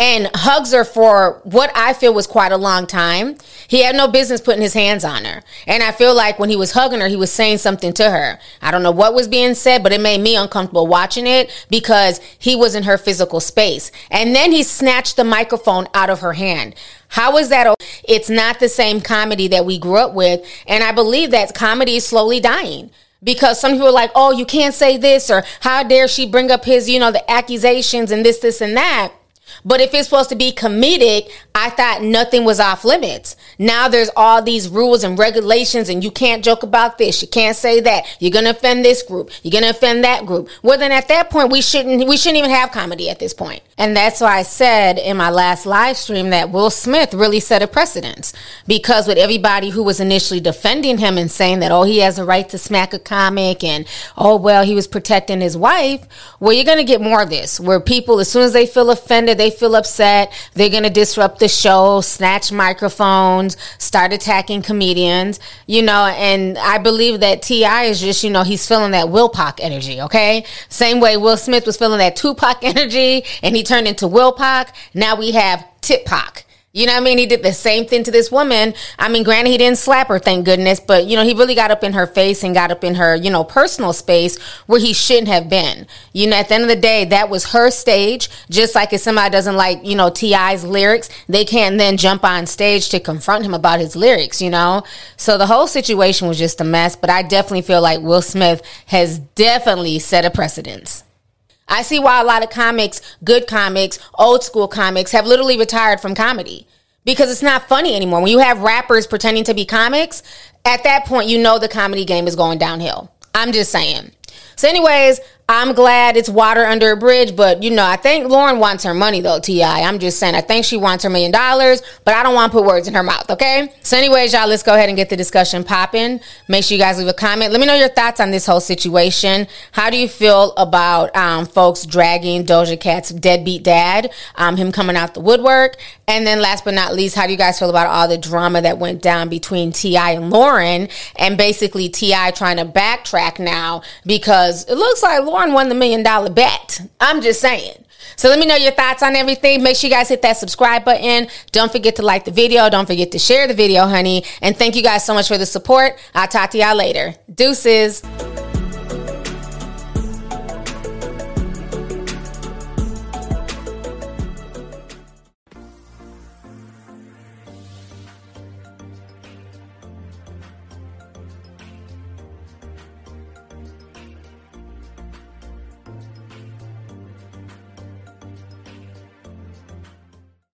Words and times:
and 0.00 0.30
hugs 0.32 0.72
her 0.72 0.84
for 0.84 1.40
what 1.42 1.72
I 1.74 1.92
feel 1.92 2.14
was 2.14 2.28
quite 2.28 2.52
a 2.52 2.56
long 2.56 2.86
time. 2.86 3.36
He 3.66 3.82
had 3.82 3.96
no 3.96 4.06
business 4.06 4.40
putting 4.40 4.62
his 4.62 4.74
hands 4.74 5.04
on 5.04 5.24
her. 5.24 5.42
And 5.66 5.82
I 5.82 5.90
feel 5.90 6.14
like 6.14 6.38
when 6.38 6.50
he 6.50 6.56
was 6.56 6.72
hugging 6.72 7.00
her, 7.00 7.08
he 7.08 7.16
was 7.16 7.32
saying 7.32 7.58
something 7.58 7.92
to 7.94 8.10
her. 8.10 8.38
I 8.62 8.70
don't 8.70 8.84
know 8.84 8.92
what 8.92 9.12
was 9.12 9.26
being 9.26 9.54
said, 9.54 9.82
but 9.82 9.92
it 9.92 10.00
made 10.00 10.20
me 10.20 10.36
uncomfortable 10.36 10.86
watching 10.86 11.26
it 11.26 11.50
because 11.68 12.20
he 12.38 12.54
was 12.54 12.76
in 12.76 12.84
her 12.84 12.96
physical 12.96 13.40
space. 13.40 13.90
And 14.10 14.36
then 14.36 14.52
he 14.52 14.62
snatched 14.62 15.16
the 15.16 15.24
microphone 15.24 15.88
out 15.94 16.10
of 16.10 16.20
her 16.20 16.34
hand. 16.34 16.76
How 17.08 17.36
is 17.36 17.48
that? 17.48 17.74
It's 18.04 18.30
not 18.30 18.60
the 18.60 18.68
same 18.68 19.00
comedy 19.00 19.48
that 19.48 19.66
we 19.66 19.78
grew 19.78 19.96
up 19.96 20.14
with. 20.14 20.46
And 20.68 20.84
I 20.84 20.92
believe 20.92 21.32
that 21.32 21.54
comedy 21.54 21.96
is 21.96 22.06
slowly 22.06 22.38
dying 22.38 22.90
because 23.24 23.60
some 23.60 23.72
people 23.72 23.88
are 23.88 23.92
like, 23.92 24.12
oh, 24.14 24.30
you 24.30 24.46
can't 24.46 24.74
say 24.74 24.96
this 24.96 25.28
or 25.28 25.42
how 25.60 25.82
dare 25.82 26.06
she 26.06 26.24
bring 26.28 26.52
up 26.52 26.64
his, 26.64 26.88
you 26.88 27.00
know, 27.00 27.10
the 27.10 27.28
accusations 27.28 28.12
and 28.12 28.24
this, 28.24 28.38
this, 28.38 28.60
and 28.60 28.76
that. 28.76 29.12
But 29.64 29.80
if 29.80 29.94
it's 29.94 30.08
supposed 30.08 30.28
to 30.30 30.36
be 30.36 30.52
comedic, 30.52 31.30
I 31.54 31.70
thought 31.70 32.02
nothing 32.02 32.44
was 32.44 32.60
off 32.60 32.84
limits. 32.84 33.36
Now 33.58 33.88
there's 33.88 34.10
all 34.16 34.42
these 34.42 34.68
rules 34.68 35.04
and 35.04 35.18
regulations, 35.18 35.88
and 35.88 36.04
you 36.04 36.10
can't 36.10 36.44
joke 36.44 36.62
about 36.62 36.98
this. 36.98 37.20
You 37.22 37.28
can't 37.28 37.56
say 37.56 37.80
that. 37.80 38.04
You're 38.20 38.30
gonna 38.30 38.50
offend 38.50 38.84
this 38.84 39.02
group. 39.02 39.30
You're 39.42 39.52
gonna 39.52 39.70
offend 39.70 40.04
that 40.04 40.26
group. 40.26 40.48
Well, 40.62 40.78
then 40.78 40.92
at 40.92 41.08
that 41.08 41.30
point, 41.30 41.50
we 41.50 41.62
shouldn't 41.62 42.08
we 42.08 42.16
shouldn't 42.16 42.38
even 42.38 42.50
have 42.50 42.72
comedy 42.72 43.10
at 43.10 43.18
this 43.18 43.34
point. 43.34 43.62
And 43.76 43.96
that's 43.96 44.20
why 44.20 44.38
I 44.38 44.42
said 44.42 44.98
in 44.98 45.16
my 45.16 45.30
last 45.30 45.64
live 45.64 45.96
stream 45.96 46.30
that 46.30 46.50
Will 46.50 46.70
Smith 46.70 47.14
really 47.14 47.38
set 47.38 47.62
a 47.62 47.68
precedence 47.68 48.32
because 48.66 49.06
with 49.06 49.18
everybody 49.18 49.70
who 49.70 49.84
was 49.84 50.00
initially 50.00 50.40
defending 50.40 50.98
him 50.98 51.16
and 51.16 51.30
saying 51.30 51.60
that 51.60 51.70
oh 51.70 51.84
he 51.84 51.98
has 51.98 52.18
a 52.18 52.24
right 52.24 52.48
to 52.48 52.58
smack 52.58 52.92
a 52.92 52.98
comic 52.98 53.62
and 53.62 53.86
oh 54.16 54.36
well 54.36 54.64
he 54.64 54.74
was 54.74 54.88
protecting 54.88 55.40
his 55.40 55.56
wife. 55.56 56.06
Well, 56.40 56.52
you're 56.52 56.64
gonna 56.64 56.84
get 56.84 57.00
more 57.00 57.22
of 57.22 57.30
this 57.30 57.60
where 57.60 57.80
people 57.80 58.18
as 58.18 58.30
soon 58.30 58.42
as 58.42 58.52
they 58.52 58.66
feel 58.66 58.90
offended, 58.90 59.37
they 59.38 59.50
feel 59.50 59.74
upset, 59.74 60.32
they're 60.54 60.68
gonna 60.68 60.90
disrupt 60.90 61.40
the 61.40 61.48
show, 61.48 62.00
snatch 62.00 62.52
microphones, 62.52 63.56
start 63.78 64.12
attacking 64.12 64.62
comedians, 64.62 65.40
you 65.66 65.82
know. 65.82 66.06
And 66.06 66.58
I 66.58 66.78
believe 66.78 67.20
that 67.20 67.42
Ti 67.42 67.64
is 67.64 68.00
just 68.00 68.22
you 68.24 68.30
know 68.30 68.42
he's 68.42 68.66
feeling 68.66 68.90
that 68.92 69.08
Will 69.08 69.28
Pac 69.28 69.60
energy. 69.62 70.00
Okay, 70.02 70.44
same 70.68 71.00
way 71.00 71.16
Will 71.16 71.36
Smith 71.36 71.66
was 71.66 71.76
feeling 71.76 71.98
that 71.98 72.16
Tupac 72.16 72.58
energy, 72.62 73.24
and 73.42 73.56
he 73.56 73.62
turned 73.62 73.88
into 73.88 74.06
Will 74.06 74.32
Pac. 74.32 74.74
Now 74.94 75.16
we 75.16 75.32
have 75.32 75.64
Tip 75.80 76.04
Pac. 76.04 76.44
You 76.74 76.84
know 76.84 76.92
what 76.92 77.00
I 77.00 77.04
mean? 77.04 77.16
He 77.16 77.24
did 77.24 77.42
the 77.42 77.54
same 77.54 77.86
thing 77.86 78.04
to 78.04 78.10
this 78.10 78.30
woman. 78.30 78.74
I 78.98 79.08
mean, 79.08 79.22
granted, 79.22 79.50
he 79.50 79.56
didn't 79.56 79.78
slap 79.78 80.08
her, 80.08 80.18
thank 80.18 80.44
goodness, 80.44 80.80
but 80.80 81.06
you 81.06 81.16
know, 81.16 81.24
he 81.24 81.32
really 81.32 81.54
got 81.54 81.70
up 81.70 81.82
in 81.82 81.94
her 81.94 82.06
face 82.06 82.44
and 82.44 82.54
got 82.54 82.70
up 82.70 82.84
in 82.84 82.96
her, 82.96 83.16
you 83.16 83.30
know, 83.30 83.42
personal 83.42 83.94
space 83.94 84.38
where 84.66 84.78
he 84.78 84.92
shouldn't 84.92 85.28
have 85.28 85.48
been. 85.48 85.86
You 86.12 86.26
know, 86.26 86.36
at 86.36 86.48
the 86.48 86.54
end 86.54 86.64
of 86.64 86.68
the 86.68 86.76
day, 86.76 87.06
that 87.06 87.30
was 87.30 87.52
her 87.52 87.70
stage. 87.70 88.28
Just 88.50 88.74
like 88.74 88.92
if 88.92 89.00
somebody 89.00 89.32
doesn't 89.32 89.56
like, 89.56 89.82
you 89.82 89.96
know, 89.96 90.10
T.I.'s 90.10 90.62
lyrics, 90.62 91.08
they 91.26 91.46
can't 91.46 91.78
then 91.78 91.96
jump 91.96 92.22
on 92.22 92.46
stage 92.46 92.90
to 92.90 93.00
confront 93.00 93.46
him 93.46 93.54
about 93.54 93.80
his 93.80 93.96
lyrics, 93.96 94.42
you 94.42 94.50
know? 94.50 94.82
So 95.16 95.38
the 95.38 95.46
whole 95.46 95.68
situation 95.68 96.28
was 96.28 96.38
just 96.38 96.60
a 96.60 96.64
mess, 96.64 96.96
but 96.96 97.08
I 97.08 97.22
definitely 97.22 97.62
feel 97.62 97.80
like 97.80 98.00
Will 98.02 98.22
Smith 98.22 98.60
has 98.86 99.18
definitely 99.18 99.98
set 100.00 100.26
a 100.26 100.30
precedence. 100.30 101.02
I 101.68 101.82
see 101.82 101.98
why 101.98 102.20
a 102.20 102.24
lot 102.24 102.42
of 102.42 102.50
comics, 102.50 103.00
good 103.22 103.46
comics, 103.46 103.98
old 104.14 104.42
school 104.42 104.68
comics, 104.68 105.12
have 105.12 105.26
literally 105.26 105.58
retired 105.58 106.00
from 106.00 106.14
comedy 106.14 106.66
because 107.04 107.30
it's 107.30 107.42
not 107.42 107.68
funny 107.68 107.94
anymore. 107.94 108.20
When 108.20 108.30
you 108.30 108.38
have 108.38 108.60
rappers 108.60 109.06
pretending 109.06 109.44
to 109.44 109.54
be 109.54 109.64
comics, 109.64 110.22
at 110.64 110.84
that 110.84 111.04
point, 111.04 111.28
you 111.28 111.38
know 111.38 111.58
the 111.58 111.68
comedy 111.68 112.04
game 112.04 112.26
is 112.26 112.36
going 112.36 112.58
downhill. 112.58 113.12
I'm 113.34 113.52
just 113.52 113.70
saying. 113.70 114.10
So, 114.56 114.68
anyways, 114.68 115.20
I'm 115.50 115.72
glad 115.72 116.18
it's 116.18 116.28
water 116.28 116.66
under 116.66 116.92
a 116.92 116.96
bridge, 116.98 117.34
but 117.34 117.62
you 117.62 117.70
know, 117.70 117.82
I 117.82 117.96
think 117.96 118.28
Lauren 118.28 118.58
wants 118.58 118.84
her 118.84 118.92
money 118.92 119.22
though, 119.22 119.40
T.I. 119.40 119.80
I'm 119.80 119.98
just 119.98 120.18
saying, 120.18 120.34
I 120.34 120.42
think 120.42 120.66
she 120.66 120.76
wants 120.76 121.04
her 121.04 121.10
million 121.10 121.32
dollars, 121.32 121.80
but 122.04 122.12
I 122.12 122.22
don't 122.22 122.34
want 122.34 122.52
to 122.52 122.58
put 122.58 122.66
words 122.66 122.86
in 122.86 122.92
her 122.92 123.02
mouth, 123.02 123.30
okay? 123.30 123.72
So, 123.82 123.96
anyways, 123.96 124.34
y'all, 124.34 124.46
let's 124.46 124.62
go 124.62 124.74
ahead 124.74 124.90
and 124.90 124.96
get 124.96 125.08
the 125.08 125.16
discussion 125.16 125.64
popping. 125.64 126.20
Make 126.48 126.64
sure 126.64 126.76
you 126.76 126.82
guys 126.82 126.98
leave 126.98 127.08
a 127.08 127.14
comment. 127.14 127.50
Let 127.50 127.62
me 127.62 127.66
know 127.66 127.74
your 127.74 127.88
thoughts 127.88 128.20
on 128.20 128.30
this 128.30 128.44
whole 128.44 128.60
situation. 128.60 129.46
How 129.72 129.88
do 129.88 129.96
you 129.96 130.06
feel 130.06 130.52
about 130.58 131.16
um, 131.16 131.46
folks 131.46 131.86
dragging 131.86 132.44
Doja 132.44 132.78
Cat's 132.78 133.08
deadbeat 133.08 133.62
dad, 133.62 134.12
um, 134.34 134.58
him 134.58 134.70
coming 134.70 134.96
out 134.96 135.14
the 135.14 135.20
woodwork? 135.20 135.76
And 136.06 136.26
then, 136.26 136.42
last 136.42 136.66
but 136.66 136.74
not 136.74 136.94
least, 136.94 137.16
how 137.16 137.24
do 137.24 137.32
you 137.32 137.38
guys 137.38 137.58
feel 137.58 137.70
about 137.70 137.86
all 137.86 138.06
the 138.06 138.18
drama 138.18 138.60
that 138.60 138.76
went 138.76 139.00
down 139.00 139.30
between 139.30 139.72
T.I. 139.72 140.10
and 140.10 140.28
Lauren, 140.28 140.90
and 141.16 141.38
basically 141.38 141.88
T.I. 141.88 142.32
trying 142.32 142.58
to 142.58 142.66
backtrack 142.66 143.38
now 143.38 143.80
because 144.04 144.66
it 144.66 144.74
looks 144.74 145.02
like 145.02 145.24
Lauren 145.24 145.37
won 145.46 145.68
the 145.68 145.74
million 145.74 146.02
dollar 146.02 146.30
bet. 146.30 146.80
I'm 147.00 147.20
just 147.22 147.40
saying. 147.40 147.84
So 148.16 148.28
let 148.28 148.40
me 148.40 148.46
know 148.46 148.56
your 148.56 148.72
thoughts 148.72 149.02
on 149.02 149.14
everything. 149.14 149.62
Make 149.62 149.76
sure 149.76 149.88
you 149.88 149.94
guys 149.94 150.08
hit 150.08 150.22
that 150.22 150.36
subscribe 150.36 150.84
button. 150.84 151.28
Don't 151.52 151.70
forget 151.70 151.96
to 151.96 152.02
like 152.02 152.24
the 152.24 152.32
video. 152.32 152.68
Don't 152.68 152.86
forget 152.86 153.12
to 153.12 153.18
share 153.18 153.46
the 153.46 153.54
video, 153.54 153.86
honey. 153.86 154.24
And 154.42 154.56
thank 154.56 154.74
you 154.74 154.82
guys 154.82 155.04
so 155.04 155.14
much 155.14 155.28
for 155.28 155.38
the 155.38 155.46
support. 155.46 155.98
I'll 156.14 156.26
talk 156.26 156.50
to 156.50 156.58
y'all 156.58 156.74
later. 156.74 157.14
Deuces. 157.32 158.02